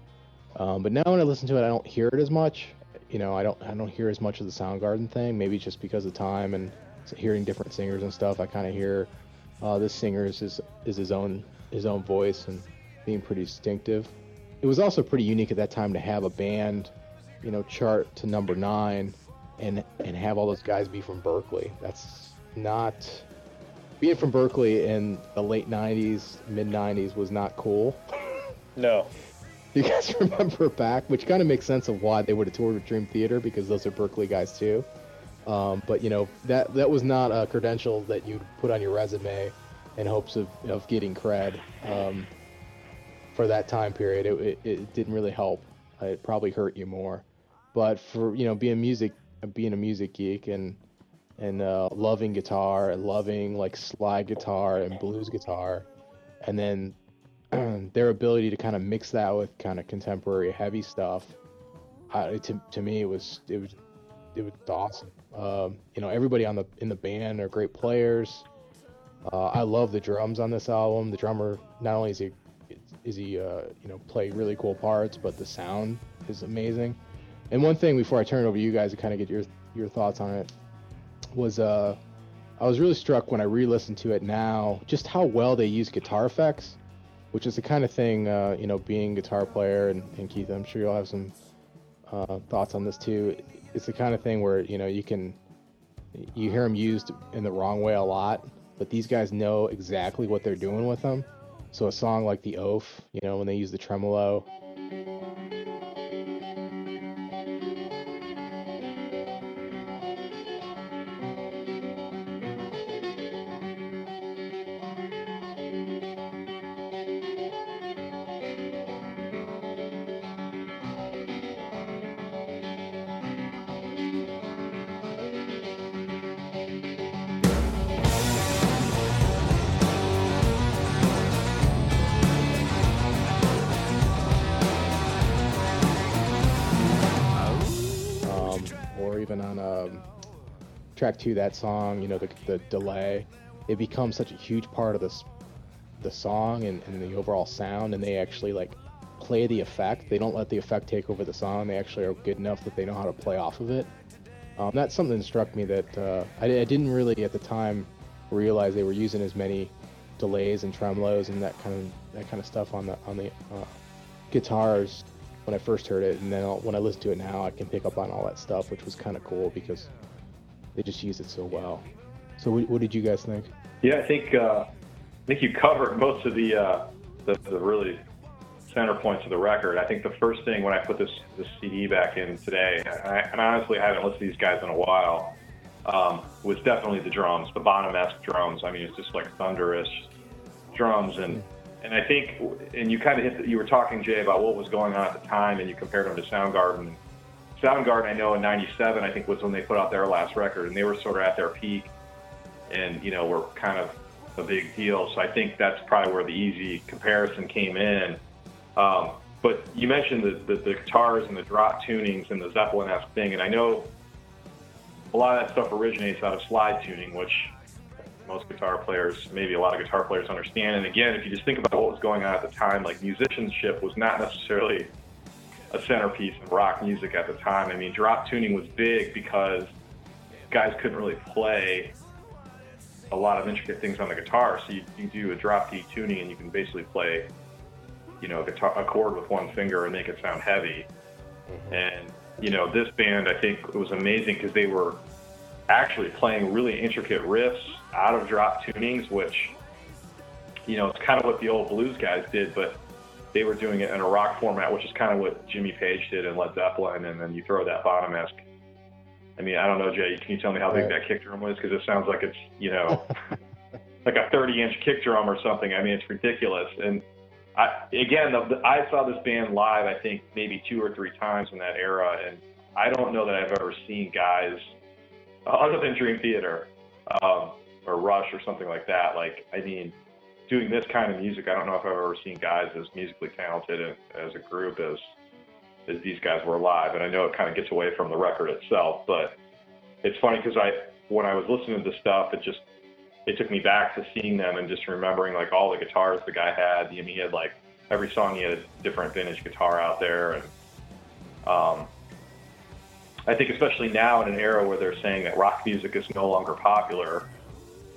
Um, 0.55 0.83
but 0.83 0.91
now 0.91 1.03
when 1.05 1.19
I 1.19 1.23
listen 1.23 1.47
to 1.49 1.57
it, 1.57 1.65
I 1.65 1.67
don't 1.67 1.85
hear 1.85 2.07
it 2.07 2.19
as 2.19 2.31
much. 2.31 2.69
You 3.09 3.19
know, 3.19 3.35
I 3.35 3.43
don't 3.43 3.61
I 3.63 3.73
don't 3.73 3.89
hear 3.89 4.09
as 4.09 4.19
much 4.19 4.41
of 4.41 4.45
the 4.45 4.51
Soundgarden 4.51 5.09
thing. 5.09 5.37
Maybe 5.37 5.57
just 5.57 5.81
because 5.81 6.05
of 6.05 6.13
time 6.13 6.53
and 6.53 6.71
hearing 7.15 7.43
different 7.43 7.73
singers 7.73 8.03
and 8.03 8.13
stuff. 8.13 8.39
I 8.39 8.45
kind 8.45 8.67
of 8.67 8.73
hear 8.73 9.07
uh, 9.61 9.79
this 9.79 9.93
singer 9.93 10.25
is 10.25 10.41
is 10.41 10.97
his 10.97 11.11
own 11.11 11.43
his 11.71 11.85
own 11.85 12.03
voice 12.03 12.47
and 12.47 12.61
being 13.05 13.21
pretty 13.21 13.43
distinctive. 13.45 14.07
It 14.61 14.67
was 14.67 14.79
also 14.79 15.03
pretty 15.03 15.23
unique 15.23 15.51
at 15.51 15.57
that 15.57 15.71
time 15.71 15.93
to 15.93 15.99
have 15.99 16.23
a 16.23 16.29
band, 16.29 16.89
you 17.43 17.51
know, 17.51 17.63
chart 17.63 18.13
to 18.17 18.27
number 18.27 18.55
nine, 18.55 19.13
and 19.59 19.83
and 20.03 20.15
have 20.15 20.37
all 20.37 20.47
those 20.47 20.63
guys 20.63 20.87
be 20.87 21.01
from 21.01 21.21
Berklee. 21.21 21.71
That's 21.81 22.29
not 22.55 23.09
being 23.99 24.15
from 24.15 24.31
Berklee 24.31 24.85
in 24.85 25.19
the 25.35 25.43
late 25.43 25.69
'90s, 25.69 26.37
mid 26.47 26.67
'90s 26.67 27.15
was 27.15 27.31
not 27.31 27.55
cool. 27.55 27.95
No. 28.75 29.07
You 29.73 29.83
guys 29.83 30.15
remember 30.19 30.69
back, 30.69 31.07
which 31.07 31.27
kind 31.27 31.39
of 31.39 31.47
makes 31.47 31.63
sense 31.63 31.87
of 31.87 32.01
why 32.01 32.23
they 32.23 32.33
would 32.33 32.47
have 32.47 32.55
toured 32.55 32.73
with 32.73 32.85
Dream 32.87 33.05
Theater 33.05 33.39
because 33.39 33.67
those 33.67 33.85
are 33.85 33.91
Berklee 33.91 34.27
guys 34.27 34.57
too. 34.57 34.83
Um, 35.45 35.83
but 35.85 36.03
you 36.03 36.09
know 36.09 36.27
that 36.45 36.73
that 36.73 36.89
was 36.89 37.03
not 37.03 37.31
a 37.31 37.45
credential 37.45 38.01
that 38.03 38.27
you'd 38.27 38.41
put 38.59 38.71
on 38.71 38.81
your 38.81 38.91
resume 38.91 39.51
in 39.97 40.07
hopes 40.07 40.35
of, 40.35 40.47
of 40.67 40.87
getting 40.87 41.13
cred 41.13 41.59
um, 41.83 42.25
for 43.37 43.47
that 43.47 43.67
time 43.67 43.93
period. 43.93 44.25
It, 44.25 44.39
it, 44.41 44.59
it 44.63 44.93
didn't 44.95 45.13
really 45.13 45.31
help. 45.31 45.63
It 46.01 46.23
probably 46.23 46.49
hurt 46.49 46.75
you 46.75 46.87
more. 46.87 47.23
But 47.73 47.99
for 47.99 48.35
you 48.35 48.45
know 48.45 48.55
being 48.55 48.81
music, 48.81 49.13
being 49.53 49.71
a 49.71 49.77
music 49.77 50.13
geek 50.13 50.47
and 50.47 50.75
and 51.37 51.61
uh, 51.61 51.89
loving 51.91 52.33
guitar 52.33 52.89
and 52.89 53.03
loving 53.03 53.55
like 53.55 53.77
slide 53.77 54.25
guitar 54.25 54.79
and 54.79 54.99
blues 54.99 55.29
guitar, 55.29 55.85
and 56.47 56.57
then 56.57 56.95
their 57.93 58.09
ability 58.09 58.49
to 58.49 58.57
kind 58.57 58.75
of 58.75 58.81
mix 58.81 59.11
that 59.11 59.29
with 59.29 59.55
kind 59.59 59.79
of 59.79 59.87
contemporary 59.87 60.51
heavy 60.51 60.81
stuff. 60.81 61.23
Uh, 62.13 62.31
to, 62.39 62.59
to 62.71 62.81
me, 62.81 63.01
it 63.01 63.05
was 63.05 63.41
it 63.47 63.61
was 63.61 63.75
it 64.35 64.41
was 64.41 64.53
awesome. 64.67 65.11
Um, 65.35 65.77
you 65.93 66.01
know, 66.01 66.09
everybody 66.09 66.43
on 66.47 66.55
the 66.55 66.65
in 66.79 66.89
the 66.89 66.95
band 66.95 67.39
are 67.39 67.47
great 67.47 67.73
players. 67.73 68.43
Uh, 69.31 69.47
I 69.47 69.61
love 69.61 69.91
the 69.91 69.99
drums 69.99 70.39
on 70.39 70.49
this 70.49 70.69
album. 70.69 71.11
The 71.11 71.17
drummer 71.17 71.59
not 71.81 71.93
only 71.93 72.11
is 72.11 72.17
he 72.17 72.31
he 73.15 73.39
uh, 73.39 73.61
you 73.81 73.89
know 73.89 73.99
play 74.07 74.29
really 74.31 74.55
cool 74.55 74.75
parts, 74.75 75.17
but 75.17 75.37
the 75.37 75.45
sound 75.45 75.97
is 76.27 76.43
amazing. 76.43 76.95
And 77.51 77.63
one 77.63 77.75
thing 77.75 77.95
before 77.95 78.19
I 78.19 78.23
turn 78.23 78.43
it 78.43 78.47
over 78.47 78.57
to 78.57 78.61
you 78.61 78.71
guys 78.71 78.91
to 78.91 78.97
kind 78.97 79.13
of 79.13 79.19
get 79.19 79.29
your 79.29 79.43
your 79.75 79.89
thoughts 79.89 80.19
on 80.19 80.33
it 80.33 80.51
was 81.33 81.59
uh, 81.59 81.95
I 82.59 82.65
was 82.65 82.79
really 82.79 82.93
struck 82.93 83.31
when 83.31 83.39
I 83.39 83.45
re-listened 83.45 83.97
to 83.99 84.11
it 84.11 84.23
now 84.23 84.81
just 84.87 85.07
how 85.07 85.23
well 85.23 85.55
they 85.55 85.65
use 85.65 85.89
guitar 85.89 86.25
effects, 86.25 86.75
which 87.31 87.45
is 87.45 87.55
the 87.55 87.61
kind 87.61 87.83
of 87.83 87.91
thing 87.91 88.27
uh, 88.27 88.57
you 88.59 88.67
know 88.67 88.79
being 88.79 89.15
guitar 89.15 89.45
player 89.45 89.89
and, 89.89 90.03
and 90.17 90.29
Keith, 90.29 90.49
I'm 90.49 90.65
sure 90.65 90.81
you'll 90.81 90.95
have 90.95 91.07
some 91.07 91.31
uh, 92.11 92.39
thoughts 92.49 92.75
on 92.75 92.83
this 92.83 92.97
too. 92.97 93.37
It's 93.73 93.85
the 93.85 93.93
kind 93.93 94.13
of 94.13 94.21
thing 94.21 94.41
where 94.41 94.61
you 94.61 94.77
know 94.77 94.87
you 94.87 95.03
can 95.03 95.33
you 96.35 96.49
hear 96.49 96.63
them 96.63 96.75
used 96.75 97.11
in 97.33 97.43
the 97.43 97.51
wrong 97.51 97.81
way 97.81 97.93
a 97.93 98.01
lot, 98.01 98.47
but 98.77 98.89
these 98.89 99.07
guys 99.07 99.31
know 99.31 99.67
exactly 99.67 100.27
what 100.27 100.43
they're 100.43 100.55
doing 100.55 100.87
with 100.87 101.01
them. 101.01 101.23
So 101.71 101.87
a 101.87 101.91
song 101.91 102.25
like 102.25 102.41
the 102.41 102.57
Oaf, 102.57 103.01
you 103.13 103.19
know, 103.23 103.37
when 103.37 103.47
they 103.47 103.55
use 103.55 103.71
the 103.71 103.77
tremolo. 103.77 104.45
Um, 139.85 140.03
track 140.95 141.17
two, 141.17 141.33
that 141.35 141.55
song, 141.55 142.01
you 142.01 142.07
know, 142.07 142.17
the, 142.17 142.29
the 142.45 142.57
delay, 142.69 143.25
it 143.67 143.77
becomes 143.77 144.15
such 144.15 144.31
a 144.31 144.35
huge 144.35 144.69
part 144.71 144.95
of 144.95 145.01
this, 145.01 145.23
the 146.01 146.11
song 146.11 146.63
and, 146.65 146.81
and 146.87 147.01
the 147.01 147.15
overall 147.15 147.45
sound, 147.45 147.93
and 147.93 148.03
they 148.03 148.17
actually 148.17 148.53
like 148.53 148.71
play 149.19 149.47
the 149.47 149.59
effect. 149.59 150.09
They 150.09 150.17
don't 150.17 150.35
let 150.35 150.49
the 150.49 150.57
effect 150.57 150.87
take 150.87 151.09
over 151.09 151.23
the 151.23 151.33
song. 151.33 151.67
They 151.67 151.77
actually 151.77 152.05
are 152.05 152.13
good 152.13 152.37
enough 152.37 152.63
that 152.63 152.75
they 152.75 152.85
know 152.85 152.93
how 152.93 153.05
to 153.05 153.13
play 153.13 153.37
off 153.37 153.59
of 153.59 153.69
it. 153.69 153.85
Um, 154.57 154.71
that's 154.73 154.95
something 154.95 155.17
that 155.17 155.23
struck 155.23 155.55
me 155.55 155.65
that 155.65 155.97
uh, 155.97 156.23
I, 156.41 156.45
I 156.45 156.63
didn't 156.63 156.91
really 156.91 157.23
at 157.23 157.31
the 157.31 157.39
time 157.39 157.85
realize 158.31 158.73
they 158.73 158.83
were 158.83 158.91
using 158.91 159.21
as 159.21 159.35
many 159.35 159.69
delays 160.17 160.63
and 160.63 160.73
tremolos 160.73 161.29
and 161.29 161.41
that 161.43 161.57
kind 161.59 161.75
of 161.75 161.91
that 162.13 162.27
kind 162.27 162.39
of 162.39 162.45
stuff 162.45 162.73
on 162.73 162.87
the 162.87 162.97
on 163.05 163.17
the 163.17 163.27
uh, 163.27 163.65
guitars 164.31 165.03
when 165.47 165.55
I 165.55 165.57
first 165.57 165.87
heard 165.87 166.03
it, 166.03 166.19
and 166.19 166.31
then 166.31 166.43
when 166.43 166.75
I 166.75 166.77
listen 166.77 167.01
to 167.03 167.11
it 167.11 167.17
now, 167.17 167.45
I 167.45 167.51
can 167.51 167.67
pick 167.67 167.85
up 167.85 167.97
on 167.97 168.11
all 168.11 168.25
that 168.25 168.37
stuff, 168.37 168.69
which 168.69 168.83
was 168.83 168.95
kind 168.95 169.15
of 169.15 169.23
cool 169.23 169.49
because 169.51 169.87
they 170.75 170.83
just 170.83 171.01
use 171.01 171.21
it 171.21 171.29
so 171.29 171.45
well. 171.45 171.81
So, 172.37 172.51
what, 172.51 172.69
what 172.69 172.81
did 172.81 172.93
you 172.93 173.01
guys 173.01 173.23
think? 173.23 173.45
Yeah, 173.81 173.95
I 173.95 174.01
think 174.01 174.35
uh, 174.35 174.65
I 174.65 175.25
think 175.25 175.41
you 175.41 175.53
covered 175.53 175.97
most 175.97 176.25
of 176.25 176.35
the, 176.35 176.53
uh, 176.53 176.87
the 177.25 177.35
the 177.49 177.57
really 177.57 177.97
center 178.73 178.95
points 178.95 179.23
of 179.23 179.29
the 179.29 179.37
record. 179.37 179.77
I 179.77 179.85
think 179.85 180.03
the 180.03 180.13
first 180.19 180.43
thing 180.43 180.63
when 180.63 180.73
I 180.73 180.79
put 180.79 180.97
this 180.97 181.09
this 181.37 181.47
CD 181.61 181.87
back 181.87 182.17
in 182.17 182.37
today, 182.39 182.83
I, 182.85 183.19
and 183.31 183.39
honestly, 183.39 183.79
I 183.79 183.87
haven't 183.87 184.03
listened 184.03 184.19
to 184.19 184.27
these 184.27 184.37
guys 184.37 184.59
in 184.61 184.67
a 184.67 184.77
while, 184.77 185.33
um, 185.85 186.25
was 186.43 186.57
definitely 186.65 186.99
the 186.99 187.09
drums, 187.09 187.47
the 187.53 187.61
Bonham-esque 187.61 188.21
drums. 188.21 188.65
I 188.65 188.71
mean, 188.71 188.81
it's 188.81 188.97
just 188.97 189.15
like 189.15 189.33
thunderous 189.37 189.87
drums, 190.75 191.19
and 191.19 191.41
and 191.83 191.93
I 191.93 192.03
think, 192.03 192.41
and 192.73 192.91
you 192.91 192.99
kind 192.99 193.19
of 193.19 193.25
hit, 193.25 193.43
the, 193.43 193.49
you 193.49 193.57
were 193.57 193.65
talking 193.65 194.03
Jay 194.03 194.21
about 194.21 194.43
what 194.43 194.55
was 194.55 194.69
going 194.69 194.93
on 194.93 195.05
at 195.07 195.21
the 195.21 195.27
time, 195.27 195.59
and 195.59 195.69
you 195.69 195.75
compared 195.75 196.07
them 196.07 196.15
to 196.15 196.23
Soundgarden. 196.23 196.93
Soundgarden, 197.61 198.05
I 198.05 198.13
know 198.13 198.33
in 198.33 198.41
'97, 198.41 199.03
I 199.03 199.11
think 199.11 199.27
was 199.27 199.41
when 199.41 199.51
they 199.51 199.61
put 199.61 199.77
out 199.77 199.91
their 199.91 200.07
last 200.07 200.35
record, 200.35 200.67
and 200.67 200.75
they 200.75 200.83
were 200.83 200.99
sort 200.99 201.17
of 201.17 201.23
at 201.23 201.35
their 201.35 201.49
peak, 201.49 201.85
and 202.71 203.03
you 203.03 203.11
know 203.11 203.25
were 203.27 203.43
kind 203.55 203.79
of 203.79 203.89
a 204.37 204.43
big 204.43 204.75
deal. 204.75 205.11
So 205.13 205.21
I 205.21 205.27
think 205.27 205.57
that's 205.57 205.81
probably 205.87 206.13
where 206.13 206.23
the 206.23 206.33
easy 206.33 206.83
comparison 206.87 207.47
came 207.47 207.77
in. 207.77 208.17
Um, 208.75 209.11
but 209.41 209.65
you 209.75 209.87
mentioned 209.87 210.23
the, 210.23 210.31
the, 210.31 210.61
the 210.61 210.73
guitars 210.73 211.27
and 211.27 211.37
the 211.37 211.43
drop 211.43 211.83
tunings 211.83 212.29
and 212.31 212.41
the 212.41 212.51
Zeppelin-esque 212.51 213.11
thing, 213.13 213.33
and 213.33 213.41
I 213.41 213.47
know 213.47 213.85
a 215.13 215.17
lot 215.17 215.37
of 215.37 215.47
that 215.47 215.53
stuff 215.53 215.71
originates 215.71 216.21
out 216.23 216.33
of 216.33 216.41
slide 216.43 216.83
tuning, 216.83 217.13
which 217.13 217.49
most 218.27 218.47
guitar 218.49 218.77
players, 218.77 219.29
maybe 219.31 219.53
a 219.53 219.59
lot 219.59 219.73
of 219.73 219.83
guitar 219.83 220.03
players 220.03 220.29
understand. 220.29 220.75
And 220.75 220.85
again, 220.85 221.15
if 221.15 221.25
you 221.25 221.31
just 221.31 221.45
think 221.45 221.59
about 221.59 221.73
what 221.73 221.91
was 221.91 221.99
going 221.99 222.23
on 222.23 222.35
at 222.35 222.41
the 222.41 222.55
time, 222.55 222.83
like 222.83 223.01
musicianship 223.01 223.81
was 223.81 223.95
not 223.95 224.19
necessarily 224.19 224.87
a 225.71 225.81
centerpiece 225.81 226.33
in 226.41 226.47
rock 226.49 226.83
music 226.83 227.15
at 227.15 227.27
the 227.27 227.33
time. 227.33 227.69
I 227.69 227.75
mean, 227.75 227.93
drop 227.93 228.29
tuning 228.29 228.53
was 228.53 228.67
big 228.75 229.13
because 229.13 229.65
guys 230.49 230.73
couldn't 230.81 230.97
really 230.97 231.17
play 231.27 231.93
a 233.11 233.15
lot 233.15 233.41
of 233.41 233.47
intricate 233.47 233.79
things 233.81 233.99
on 233.99 234.09
the 234.09 234.15
guitar. 234.15 234.59
So 234.65 234.73
you, 234.73 234.83
you 234.97 235.07
do 235.07 235.31
a 235.31 235.35
drop 235.35 235.71
D 235.71 235.85
tuning 235.93 236.19
and 236.19 236.29
you 236.29 236.35
can 236.35 236.49
basically 236.49 236.83
play, 236.83 237.27
you 238.21 238.27
know, 238.27 238.41
a, 238.41 238.45
guitar, 238.45 238.77
a 238.77 238.85
chord 238.85 239.15
with 239.15 239.29
one 239.29 239.51
finger 239.53 239.85
and 239.85 239.93
make 239.93 240.07
it 240.07 240.19
sound 240.21 240.41
heavy. 240.41 240.85
Mm-hmm. 241.49 241.73
And, 241.73 242.11
you 242.41 242.49
know, 242.49 242.71
this 242.71 242.89
band, 242.97 243.27
I 243.27 243.39
think 243.39 243.59
it 243.59 243.75
was 243.75 243.91
amazing 243.91 244.35
because 244.35 244.53
they 244.53 244.67
were 244.67 244.95
actually 245.69 246.09
playing 246.09 246.53
really 246.53 246.79
intricate 246.79 247.21
riffs 247.23 247.61
out 247.93 248.15
of 248.15 248.27
drop 248.27 248.63
tunings, 248.63 249.09
which, 249.11 249.51
you 250.65 250.77
know, 250.77 250.87
it's 250.87 250.99
kind 251.05 251.19
of 251.19 251.25
what 251.25 251.39
the 251.41 251.49
old 251.49 251.69
blues 251.69 251.97
guys 251.97 252.25
did, 252.31 252.53
but 252.55 252.77
they 253.33 253.43
were 253.43 253.53
doing 253.53 253.81
it 253.81 253.91
in 253.91 253.99
a 253.99 254.07
rock 254.07 254.39
format, 254.39 254.71
which 254.71 254.85
is 254.85 254.91
kind 254.93 255.13
of 255.13 255.19
what 255.19 255.47
Jimmy 255.47 255.73
Page 255.73 256.09
did 256.09 256.25
in 256.25 256.35
Led 256.35 256.55
Zeppelin. 256.55 257.05
And 257.05 257.19
then 257.19 257.33
you 257.33 257.43
throw 257.43 257.65
that 257.65 257.83
Bonham-esque 257.83 258.41
I 259.37 259.43
mean, 259.43 259.55
I 259.55 259.67
don't 259.67 259.77
know, 259.77 259.93
Jay. 259.93 260.17
Can 260.19 260.35
you 260.35 260.41
tell 260.41 260.51
me 260.51 260.59
how 260.59 260.73
big 260.73 260.89
that 260.89 261.07
kick 261.07 261.23
drum 261.23 261.41
was? 261.41 261.55
Because 261.55 261.71
it 261.71 261.81
sounds 261.85 262.07
like 262.07 262.23
it's, 262.23 262.37
you 262.59 262.71
know, 262.71 263.03
like 264.05 264.15
a 264.15 264.29
30-inch 264.35 264.79
kick 264.83 265.03
drum 265.03 265.29
or 265.29 265.39
something. 265.43 265.73
I 265.73 265.83
mean, 265.83 265.93
it's 265.93 266.09
ridiculous. 266.09 266.67
And 266.83 267.01
I, 267.55 267.83
again, 267.93 268.31
the, 268.31 268.45
the, 268.49 268.65
I 268.65 268.89
saw 268.89 269.03
this 269.03 269.17
band 269.23 269.53
live. 269.53 269.85
I 269.85 269.99
think 270.01 270.23
maybe 270.35 270.63
two 270.67 270.81
or 270.81 270.93
three 270.95 271.11
times 271.19 271.49
in 271.51 271.59
that 271.59 271.75
era, 271.75 272.17
and 272.27 272.39
I 272.75 272.89
don't 272.89 273.13
know 273.13 273.25
that 273.27 273.35
I've 273.35 273.51
ever 273.51 273.73
seen 273.87 274.11
guys 274.11 274.57
other 275.47 275.79
than 275.79 275.97
Dream 275.97 276.19
Theater 276.19 276.67
um, 277.21 277.51
or 277.85 277.99
Rush 277.99 278.33
or 278.33 278.41
something 278.43 278.67
like 278.67 278.87
that. 278.87 279.15
Like, 279.15 279.45
I 279.53 279.61
mean, 279.61 279.93
doing 280.49 280.69
this 280.69 280.85
kind 280.91 281.13
of 281.13 281.21
music, 281.21 281.47
I 281.47 281.53
don't 281.53 281.65
know 281.65 281.75
if 281.75 281.85
I've 281.85 281.91
ever 281.91 282.15
seen 282.23 282.37
guys 282.37 282.69
as 282.75 282.85
musically 282.95 283.29
talented 283.29 283.95
as 284.15 284.35
a 284.35 284.39
group 284.49 284.79
as 284.79 284.97
as 285.87 286.01
these 286.03 286.19
guys 286.19 286.45
were 286.45 286.57
live. 286.57 286.95
And 286.95 287.03
I 287.03 287.07
know 287.07 287.25
it 287.25 287.37
kind 287.37 287.49
of 287.49 287.55
gets 287.55 287.71
away 287.71 287.95
from 287.95 288.09
the 288.09 288.17
record 288.17 288.49
itself, 288.49 289.07
but 289.07 289.37
it's 290.03 290.17
funny 290.19 290.37
because 290.37 290.57
I, 290.57 290.71
when 291.07 291.25
I 291.25 291.33
was 291.33 291.45
listening 291.47 291.81
to 291.83 291.99
stuff, 291.99 292.33
it 292.33 292.41
just, 292.43 292.59
it 293.25 293.37
took 293.37 293.49
me 293.49 293.59
back 293.59 293.95
to 293.95 294.05
seeing 294.13 294.35
them 294.35 294.57
and 294.57 294.67
just 294.67 294.87
remembering 294.87 295.33
like 295.33 295.53
all 295.53 295.71
the 295.71 295.77
guitars 295.77 296.21
the 296.25 296.33
guy 296.33 296.53
had. 296.53 296.87
I 296.87 296.91
mean, 296.91 297.05
he 297.05 297.17
had 297.17 297.31
like 297.31 297.53
every 297.89 298.11
song 298.11 298.35
he 298.35 298.41
had 298.41 298.53
a 298.53 298.63
different 298.83 299.13
vintage 299.13 299.43
guitar 299.43 299.79
out 299.79 299.99
there, 299.99 300.33
and 300.33 300.43
um, 301.45 301.87
I 303.27 303.35
think 303.35 303.49
especially 303.49 303.89
now 303.89 304.21
in 304.21 304.33
an 304.33 304.39
era 304.39 304.65
where 304.65 304.77
they're 304.77 304.99
saying 305.01 305.25
that 305.25 305.37
rock 305.37 305.63
music 305.65 305.95
is 305.95 306.05
no 306.15 306.29
longer 306.29 306.53
popular, 306.53 307.27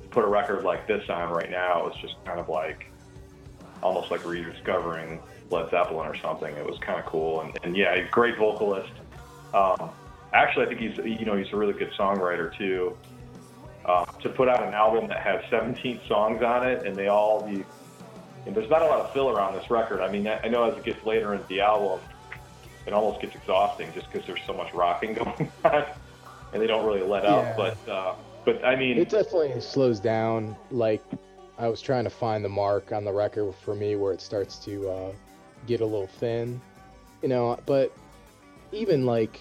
to 0.02 0.08
put 0.08 0.24
a 0.24 0.26
record 0.26 0.64
like 0.64 0.86
this 0.86 1.08
on 1.08 1.30
right 1.30 1.50
now 1.50 1.88
is 1.88 1.94
just 2.00 2.16
kind 2.24 2.40
of 2.40 2.48
like 2.48 2.90
almost 3.82 4.10
like 4.10 4.26
rediscovering 4.26 5.20
Led 5.50 5.70
Zeppelin 5.70 6.06
or 6.06 6.16
something. 6.16 6.54
It 6.56 6.66
was 6.66 6.78
kind 6.80 6.98
of 6.98 7.06
cool, 7.06 7.42
and, 7.42 7.56
and 7.62 7.76
yeah, 7.76 8.00
great 8.10 8.36
vocalist. 8.36 8.92
Um, 9.54 9.90
actually, 10.32 10.66
I 10.66 10.68
think 10.68 10.80
he's 10.80 10.96
you 11.18 11.24
know 11.24 11.36
he's 11.36 11.52
a 11.52 11.56
really 11.56 11.74
good 11.74 11.92
songwriter 11.92 12.56
too. 12.56 12.96
Uh, 13.84 14.04
to 14.04 14.28
put 14.28 14.48
out 14.48 14.62
an 14.62 14.74
album 14.74 15.08
that 15.08 15.20
has 15.20 15.42
17 15.48 16.00
songs 16.06 16.42
on 16.42 16.66
it, 16.66 16.86
and 16.86 16.94
they 16.94 17.08
all 17.08 17.42
be 17.48 17.64
and 18.46 18.54
there's 18.54 18.70
not 18.70 18.82
a 18.82 18.86
lot 18.86 19.00
of 19.00 19.12
filler 19.12 19.40
on 19.40 19.54
this 19.54 19.70
record. 19.70 20.00
I 20.00 20.10
mean, 20.10 20.26
I 20.26 20.48
know 20.48 20.64
as 20.64 20.76
it 20.76 20.84
gets 20.84 21.04
later 21.04 21.34
into 21.34 21.46
the 21.48 21.60
album, 21.60 22.00
it 22.86 22.92
almost 22.92 23.20
gets 23.20 23.34
exhausting 23.34 23.92
just 23.94 24.10
because 24.10 24.26
there's 24.26 24.42
so 24.46 24.52
much 24.52 24.72
rocking 24.72 25.14
going 25.14 25.50
on, 25.64 25.84
and 26.52 26.62
they 26.62 26.66
don't 26.66 26.86
really 26.86 27.02
let 27.02 27.24
yeah. 27.24 27.30
up. 27.30 27.56
But 27.56 27.88
uh, 27.88 28.14
but 28.44 28.64
I 28.64 28.76
mean, 28.76 28.98
it 28.98 29.08
definitely 29.08 29.60
slows 29.60 30.00
down. 30.00 30.56
Like 30.70 31.04
I 31.58 31.68
was 31.68 31.80
trying 31.80 32.04
to 32.04 32.10
find 32.10 32.44
the 32.44 32.48
mark 32.48 32.92
on 32.92 33.04
the 33.04 33.12
record 33.12 33.54
for 33.54 33.74
me 33.74 33.96
where 33.96 34.12
it 34.12 34.20
starts 34.20 34.56
to 34.64 34.88
uh, 34.88 35.12
get 35.66 35.80
a 35.80 35.84
little 35.84 36.06
thin, 36.06 36.60
you 37.22 37.28
know. 37.28 37.58
But 37.66 37.92
even 38.72 39.04
like, 39.04 39.40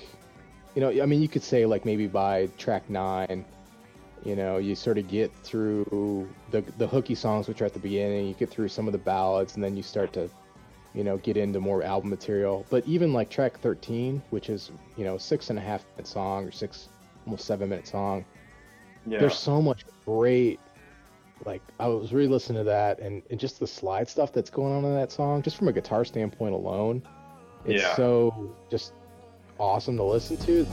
you 0.75 0.81
know, 0.81 1.01
I 1.01 1.05
mean, 1.05 1.21
you 1.21 1.27
could 1.27 1.43
say 1.43 1.65
like 1.65 1.85
maybe 1.85 2.07
by 2.07 2.47
track 2.57 2.89
nine, 2.89 3.45
you 4.25 4.35
know, 4.35 4.57
you 4.57 4.75
sort 4.75 4.97
of 4.97 5.07
get 5.07 5.33
through 5.43 6.27
the 6.51 6.61
the 6.77 6.87
hooky 6.87 7.15
songs 7.15 7.47
which 7.47 7.61
are 7.61 7.65
at 7.65 7.73
the 7.73 7.79
beginning. 7.79 8.27
You 8.27 8.33
get 8.33 8.49
through 8.49 8.67
some 8.67 8.87
of 8.87 8.91
the 8.91 8.99
ballads, 8.99 9.55
and 9.55 9.63
then 9.63 9.77
you 9.77 9.83
start 9.83 10.11
to, 10.13 10.29
you 10.99 11.05
know, 11.05 11.15
get 11.19 11.37
into 11.37 11.61
more 11.61 11.81
album 11.81 12.09
material. 12.09 12.65
But 12.69 12.85
even 12.85 13.13
like 13.13 13.29
track 13.29 13.57
thirteen, 13.61 14.21
which 14.31 14.49
is 14.49 14.69
you 14.97 15.05
know 15.05 15.17
six 15.17 15.49
and 15.49 15.57
a 15.57 15.61
half 15.61 15.85
minute 15.95 16.07
song 16.07 16.45
or 16.45 16.51
six 16.51 16.89
almost 17.25 17.45
seven 17.45 17.69
minute 17.69 17.87
song. 17.87 18.25
Yeah. 19.07 19.19
There's 19.19 19.37
so 19.37 19.61
much 19.61 19.85
great 20.05 20.59
like 21.45 21.61
I 21.79 21.87
was 21.87 22.11
really 22.11 22.27
listening 22.27 22.57
to 22.57 22.63
that 22.65 22.99
and, 22.99 23.23
and 23.29 23.39
just 23.39 23.61
the 23.61 23.67
slide 23.67 24.09
stuff 24.09 24.33
that's 24.33 24.49
going 24.49 24.73
on 24.73 24.83
in 24.83 24.93
that 24.95 25.09
song, 25.09 25.41
just 25.41 25.55
from 25.55 25.69
a 25.69 25.71
guitar 25.71 26.03
standpoint 26.03 26.53
alone, 26.53 27.01
it's 27.63 27.81
yeah. 27.81 27.95
so 27.95 28.53
just 28.69 28.91
awesome 29.57 29.95
to 29.95 30.03
listen 30.03 30.35
to. 30.35 30.67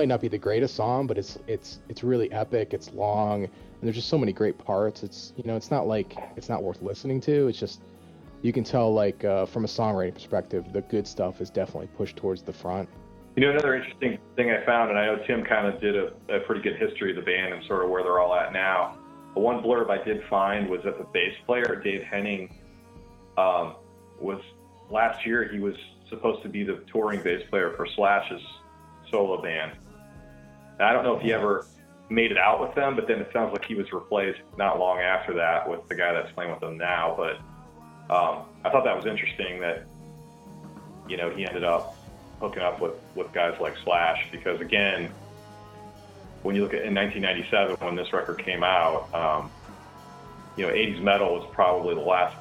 Might 0.00 0.08
not 0.08 0.22
be 0.22 0.28
the 0.28 0.38
greatest 0.38 0.76
song, 0.76 1.06
but 1.06 1.18
it's 1.18 1.38
it's 1.46 1.80
it's 1.90 2.02
really 2.02 2.32
epic. 2.32 2.72
It's 2.72 2.90
long, 2.94 3.44
and 3.44 3.52
there's 3.82 3.96
just 3.96 4.08
so 4.08 4.16
many 4.16 4.32
great 4.32 4.56
parts. 4.56 5.02
It's 5.02 5.34
you 5.36 5.44
know, 5.44 5.56
it's 5.56 5.70
not 5.70 5.86
like 5.86 6.16
it's 6.36 6.48
not 6.48 6.62
worth 6.62 6.80
listening 6.80 7.20
to. 7.22 7.48
It's 7.48 7.58
just 7.58 7.82
you 8.40 8.50
can 8.50 8.64
tell 8.64 8.94
like 8.94 9.22
uh, 9.26 9.44
from 9.44 9.64
a 9.64 9.68
songwriting 9.68 10.14
perspective, 10.14 10.72
the 10.72 10.80
good 10.80 11.06
stuff 11.06 11.42
is 11.42 11.50
definitely 11.50 11.88
pushed 11.98 12.16
towards 12.16 12.40
the 12.40 12.52
front. 12.52 12.88
You 13.36 13.42
know, 13.42 13.50
another 13.50 13.74
interesting 13.74 14.18
thing 14.36 14.50
I 14.50 14.64
found, 14.64 14.88
and 14.88 14.98
I 14.98 15.04
know 15.04 15.18
Tim 15.26 15.44
kind 15.44 15.66
of 15.66 15.78
did 15.82 15.94
a, 15.96 16.12
a 16.34 16.40
pretty 16.40 16.62
good 16.62 16.76
history 16.76 17.10
of 17.10 17.16
the 17.16 17.22
band 17.22 17.52
and 17.52 17.62
sort 17.66 17.84
of 17.84 17.90
where 17.90 18.02
they're 18.02 18.20
all 18.20 18.34
at 18.34 18.54
now. 18.54 18.96
But 19.34 19.42
one 19.42 19.62
blurb 19.62 19.90
I 19.90 20.02
did 20.02 20.22
find 20.30 20.70
was 20.70 20.80
that 20.84 20.96
the 20.96 21.04
bass 21.12 21.34
player 21.44 21.78
Dave 21.84 22.04
Henning 22.04 22.58
um, 23.36 23.76
was 24.18 24.40
last 24.88 25.26
year 25.26 25.46
he 25.46 25.60
was 25.60 25.74
supposed 26.08 26.42
to 26.42 26.48
be 26.48 26.64
the 26.64 26.82
touring 26.90 27.22
bass 27.22 27.42
player 27.50 27.74
for 27.76 27.86
Slash's 27.94 28.42
solo 29.10 29.42
band 29.42 29.72
I 30.80 30.92
don't 30.92 31.04
know 31.04 31.16
if 31.16 31.22
he 31.22 31.32
ever 31.32 31.66
made 32.08 32.32
it 32.32 32.38
out 32.38 32.60
with 32.60 32.74
them, 32.74 32.96
but 32.96 33.06
then 33.06 33.20
it 33.20 33.30
sounds 33.32 33.52
like 33.52 33.64
he 33.64 33.74
was 33.74 33.92
replaced 33.92 34.40
not 34.56 34.78
long 34.78 34.98
after 34.98 35.34
that 35.34 35.68
with 35.68 35.86
the 35.88 35.94
guy 35.94 36.12
that's 36.12 36.32
playing 36.32 36.50
with 36.50 36.60
them 36.60 36.76
now. 36.76 37.14
But 37.16 37.36
um, 38.12 38.46
I 38.64 38.70
thought 38.70 38.84
that 38.84 38.96
was 38.96 39.06
interesting 39.06 39.60
that 39.60 39.86
you 41.08 41.16
know 41.16 41.30
he 41.30 41.46
ended 41.46 41.64
up 41.64 41.96
hooking 42.40 42.62
up 42.62 42.80
with 42.80 42.94
with 43.14 43.32
guys 43.32 43.54
like 43.60 43.74
Slash 43.84 44.18
because 44.32 44.60
again, 44.60 45.12
when 46.42 46.56
you 46.56 46.62
look 46.62 46.74
at 46.74 46.82
in 46.82 46.94
1997 46.94 47.76
when 47.80 47.96
this 47.96 48.12
record 48.12 48.44
came 48.44 48.64
out, 48.64 49.12
um, 49.14 49.50
you 50.56 50.66
know 50.66 50.72
80s 50.72 51.02
metal 51.02 51.34
was 51.34 51.48
probably 51.52 51.94
the 51.94 52.00
last 52.00 52.36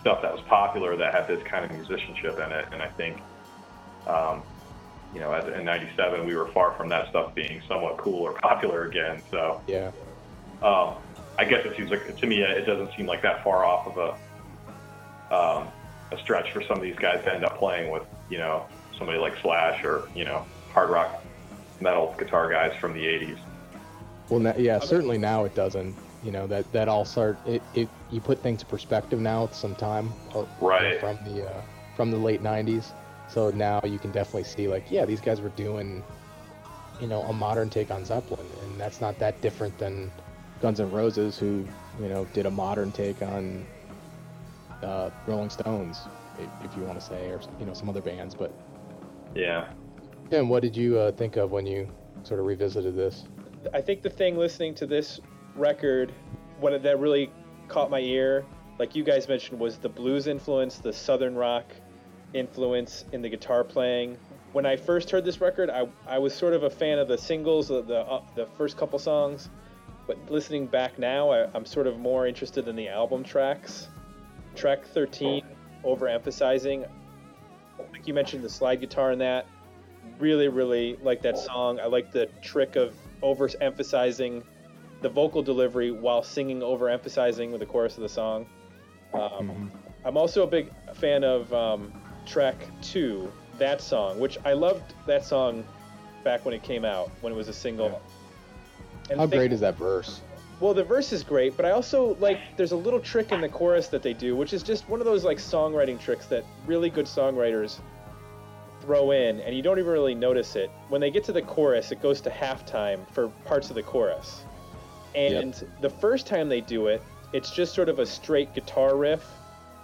stuff 0.00 0.22
that 0.22 0.32
was 0.32 0.42
popular 0.48 0.96
that 0.96 1.14
had 1.14 1.28
this 1.28 1.42
kind 1.48 1.64
of 1.64 1.70
musicianship 1.70 2.38
in 2.38 2.52
it, 2.52 2.66
and 2.72 2.82
I 2.82 2.88
think. 2.88 3.20
Um, 4.06 4.44
you 5.14 5.20
know, 5.20 5.34
in 5.34 5.64
'97, 5.64 6.26
we 6.26 6.34
were 6.34 6.48
far 6.48 6.74
from 6.76 6.88
that 6.90 7.08
stuff 7.08 7.34
being 7.34 7.62
somewhat 7.68 7.98
cool 7.98 8.22
or 8.22 8.34
popular 8.34 8.84
again. 8.84 9.22
So 9.30 9.62
yeah, 9.66 9.90
um, 10.62 10.96
I 11.38 11.44
guess 11.44 11.64
it 11.64 11.76
seems 11.76 11.90
like 11.90 12.16
to 12.16 12.26
me 12.26 12.42
it 12.42 12.66
doesn't 12.66 12.94
seem 12.96 13.06
like 13.06 13.22
that 13.22 13.42
far 13.44 13.64
off 13.64 13.86
of 13.86 13.98
a 13.98 15.34
um, 15.34 15.68
a 16.12 16.18
stretch 16.18 16.52
for 16.52 16.62
some 16.62 16.76
of 16.76 16.82
these 16.82 16.96
guys 16.96 17.22
to 17.24 17.34
end 17.34 17.44
up 17.44 17.58
playing 17.58 17.90
with, 17.90 18.04
you 18.30 18.38
know, 18.38 18.66
somebody 18.96 19.18
like 19.18 19.34
Slash 19.42 19.82
or 19.84 20.08
you 20.14 20.24
know, 20.24 20.44
hard 20.72 20.90
rock 20.90 21.22
metal 21.80 22.14
guitar 22.18 22.50
guys 22.50 22.72
from 22.80 22.92
the 22.92 23.04
'80s. 23.04 23.38
Well, 24.28 24.58
yeah, 24.58 24.80
certainly 24.80 25.18
now 25.18 25.44
it 25.44 25.54
doesn't. 25.54 25.94
You 26.22 26.32
know 26.32 26.46
that 26.48 26.70
that 26.72 26.88
all 26.88 27.04
start 27.04 27.38
it, 27.46 27.62
it 27.74 27.88
you 28.10 28.20
put 28.20 28.42
things 28.42 28.62
in 28.62 28.68
perspective 28.68 29.20
now 29.20 29.42
with 29.42 29.54
some 29.54 29.76
time 29.76 30.12
right 30.60 30.98
from 30.98 31.18
the 31.24 31.48
uh, 31.48 31.62
from 31.94 32.10
the 32.10 32.16
late 32.16 32.42
'90s 32.42 32.92
So 33.28 33.50
now 33.50 33.80
you 33.84 33.98
can 33.98 34.12
definitely 34.12 34.44
see 34.44 34.68
like, 34.68 34.90
yeah, 34.90 35.04
these 35.04 35.20
guys 35.20 35.40
were 35.40 35.48
doing, 35.50 36.02
you 37.00 37.06
know, 37.06 37.22
a 37.22 37.32
modern 37.32 37.68
take 37.68 37.90
on 37.90 38.04
Zeppelin, 38.04 38.46
and 38.62 38.80
that's 38.80 39.00
not 39.00 39.18
that 39.18 39.40
different 39.40 39.76
than 39.78 40.10
Guns 40.60 40.80
N' 40.80 40.90
Roses, 40.90 41.38
who 41.38 41.66
you 42.00 42.08
know 42.08 42.24
did 42.32 42.46
a 42.46 42.50
modern 42.50 42.92
take 42.92 43.20
on 43.22 43.66
uh, 44.82 45.10
Rolling 45.26 45.50
Stones, 45.50 46.08
if, 46.38 46.48
if 46.64 46.76
you 46.76 46.84
want 46.84 46.98
to 47.00 47.04
say, 47.04 47.28
or 47.30 47.40
you 47.58 47.66
know 47.66 47.74
some 47.74 47.88
other 47.88 48.00
bands. 48.00 48.34
But 48.34 48.52
Yeah. 49.34 49.66
and 50.30 50.48
what 50.48 50.62
did 50.62 50.76
you 50.76 50.98
uh, 50.98 51.12
think 51.12 51.36
of 51.36 51.50
when 51.50 51.66
you 51.66 51.88
sort 52.22 52.40
of 52.40 52.46
revisited 52.46 52.96
this? 52.96 53.24
I 53.74 53.80
think 53.80 54.02
the 54.02 54.10
thing 54.10 54.38
listening 54.38 54.74
to 54.76 54.86
this 54.86 55.20
record, 55.56 56.12
what 56.60 56.80
that 56.82 56.98
really 56.98 57.30
caught 57.68 57.90
my 57.90 58.00
ear, 58.00 58.46
like 58.78 58.94
you 58.94 59.02
guys 59.02 59.28
mentioned, 59.28 59.58
was 59.58 59.78
the 59.78 59.88
blues 59.88 60.26
influence, 60.26 60.78
the 60.78 60.92
southern 60.92 61.34
rock 61.34 61.66
influence 62.36 63.04
in 63.12 63.22
the 63.22 63.28
guitar 63.28 63.64
playing. 63.64 64.18
When 64.52 64.66
I 64.66 64.76
first 64.76 65.10
heard 65.10 65.24
this 65.24 65.40
record, 65.40 65.70
I, 65.70 65.88
I 66.06 66.18
was 66.18 66.34
sort 66.34 66.52
of 66.52 66.62
a 66.62 66.70
fan 66.70 66.98
of 66.98 67.08
the 67.08 67.18
singles, 67.18 67.68
the 67.68 67.82
the, 67.82 68.00
uh, 68.00 68.22
the 68.34 68.46
first 68.56 68.76
couple 68.76 68.98
songs, 68.98 69.48
but 70.06 70.18
listening 70.30 70.66
back 70.66 70.98
now, 70.98 71.30
I, 71.30 71.48
I'm 71.54 71.66
sort 71.66 71.86
of 71.86 71.98
more 71.98 72.26
interested 72.26 72.68
in 72.68 72.76
the 72.76 72.88
album 72.88 73.24
tracks. 73.24 73.88
Track 74.54 74.86
13, 74.86 75.42
overemphasizing. 75.84 76.88
Like 77.92 78.06
you 78.06 78.14
mentioned, 78.14 78.44
the 78.44 78.48
slide 78.48 78.80
guitar 78.80 79.12
in 79.12 79.18
that. 79.18 79.46
Really, 80.18 80.48
really 80.48 80.96
like 81.02 81.22
that 81.22 81.36
song. 81.36 81.80
I 81.80 81.86
like 81.86 82.12
the 82.12 82.26
trick 82.40 82.76
of 82.76 82.94
overemphasizing 83.22 84.42
the 85.02 85.08
vocal 85.08 85.42
delivery 85.42 85.90
while 85.90 86.22
singing 86.22 86.60
overemphasizing 86.60 87.50
with 87.50 87.60
the 87.60 87.66
chorus 87.66 87.96
of 87.96 88.02
the 88.02 88.08
song. 88.08 88.46
Um, 89.12 89.70
I'm 90.04 90.16
also 90.16 90.42
a 90.42 90.46
big 90.46 90.70
fan 90.94 91.24
of 91.24 91.52
um, 91.52 91.92
track 92.26 92.56
two, 92.82 93.32
that 93.58 93.80
song, 93.80 94.18
which 94.18 94.38
I 94.44 94.52
loved 94.52 94.94
that 95.06 95.24
song 95.24 95.64
back 96.24 96.44
when 96.44 96.54
it 96.54 96.62
came 96.62 96.84
out, 96.84 97.10
when 97.20 97.32
it 97.32 97.36
was 97.36 97.48
a 97.48 97.52
single. 97.52 98.00
And 99.08 99.18
How 99.20 99.26
think- 99.26 99.38
great 99.40 99.52
is 99.52 99.60
that 99.60 99.76
verse? 99.76 100.20
well, 100.58 100.72
the 100.72 100.84
verse 100.84 101.12
is 101.12 101.22
great, 101.22 101.56
but 101.56 101.66
I 101.66 101.70
also 101.70 102.16
like 102.18 102.56
there's 102.56 102.72
a 102.72 102.76
little 102.76 103.00
trick 103.00 103.30
in 103.32 103.40
the 103.40 103.48
chorus 103.48 103.88
that 103.88 104.02
they 104.02 104.14
do, 104.14 104.34
which 104.34 104.52
is 104.52 104.62
just 104.62 104.88
one 104.88 105.00
of 105.00 105.06
those 105.06 105.24
like 105.24 105.38
songwriting 105.38 106.00
tricks 106.00 106.26
that 106.26 106.44
really 106.66 106.90
good 106.90 107.06
songwriters 107.06 107.78
throw 108.80 109.10
in, 109.10 109.40
and 109.40 109.54
you 109.54 109.62
don't 109.62 109.78
even 109.78 109.90
really 109.90 110.14
notice 110.14 110.56
it. 110.56 110.70
When 110.88 111.00
they 111.00 111.10
get 111.10 111.24
to 111.24 111.32
the 111.32 111.42
chorus, 111.42 111.92
it 111.92 112.00
goes 112.00 112.20
to 112.22 112.30
halftime 112.30 113.06
for 113.12 113.28
parts 113.44 113.68
of 113.68 113.76
the 113.76 113.82
chorus. 113.82 114.44
And 115.14 115.54
the 115.80 115.90
first 115.90 116.26
time 116.26 116.48
they 116.48 116.60
do 116.60 116.88
it, 116.88 117.02
it's 117.32 117.50
just 117.50 117.74
sort 117.74 117.88
of 117.88 117.98
a 117.98 118.06
straight 118.06 118.54
guitar 118.54 118.96
riff, 118.96 119.26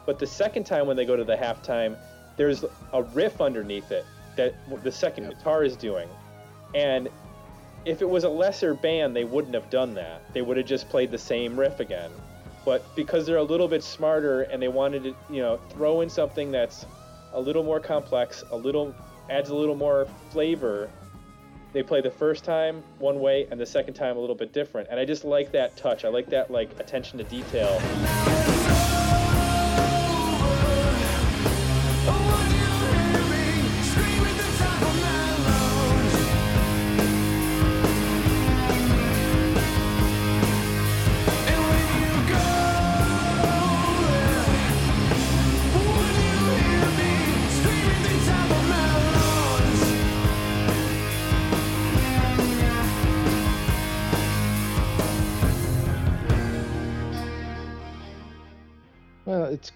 but 0.07 0.19
the 0.19 0.27
second 0.27 0.65
time 0.65 0.87
when 0.87 0.97
they 0.97 1.05
go 1.05 1.17
to 1.17 1.25
the 1.25 1.37
halftime, 1.37 1.97
there's 2.37 2.65
a 2.93 3.03
riff 3.03 3.41
underneath 3.41 3.91
it 3.91 4.05
that 4.37 4.55
the 4.83 4.93
second 4.93 5.25
Yep. 5.25 5.39
guitar 5.39 5.65
is 5.65 5.77
doing. 5.77 6.09
And 6.75 7.09
if 7.85 8.01
it 8.01 8.09
was 8.09 8.25
a 8.25 8.29
lesser 8.29 8.75
band, 8.75 9.15
they 9.15 9.25
wouldn't 9.25 9.55
have 9.55 9.69
done 9.71 9.95
that. 9.95 10.23
They 10.33 10.43
would 10.43 10.57
have 10.57 10.67
just 10.67 10.89
played 10.89 11.11
the 11.11 11.19
same 11.19 11.59
riff 11.59 11.81
again. 11.81 12.11
But 12.65 12.85
because 12.95 13.27
they're 13.27 13.37
a 13.39 13.43
little 13.43 13.67
bit 13.69 13.83
smarter 13.83 14.43
and 14.43 14.63
they 14.63 14.69
wanted 14.69 15.03
to, 15.05 15.15
you 15.29 15.43
know, 15.43 15.59
throw 15.71 16.01
in 16.01 16.09
something 16.09 16.53
that's 16.53 16.87
a 17.33 17.41
little 17.41 17.65
more 17.65 17.81
complex, 17.81 18.45
a 18.51 18.57
little 18.57 18.95
adds 19.29 19.51
a 19.51 19.55
little 19.55 19.75
more 19.75 20.07
flavor, 20.31 20.89
they 21.73 21.83
play 21.83 22.01
the 22.01 22.11
first 22.11 22.45
time 22.45 22.83
one 22.99 23.19
way 23.21 23.47
and 23.51 23.59
the 23.59 23.67
second 23.67 23.95
time 23.95 24.17
a 24.17 24.21
little 24.21 24.37
bit 24.37 24.53
different. 24.53 24.89
And 24.91 25.01
I 25.01 25.05
just 25.05 25.25
like 25.25 25.51
that 25.53 25.77
touch. 25.77 26.05
I 26.05 26.09
like 26.09 26.29
that 26.29 26.51
like 26.51 26.71
attention 26.79 27.19
to 27.19 27.25
detail. 27.25 27.81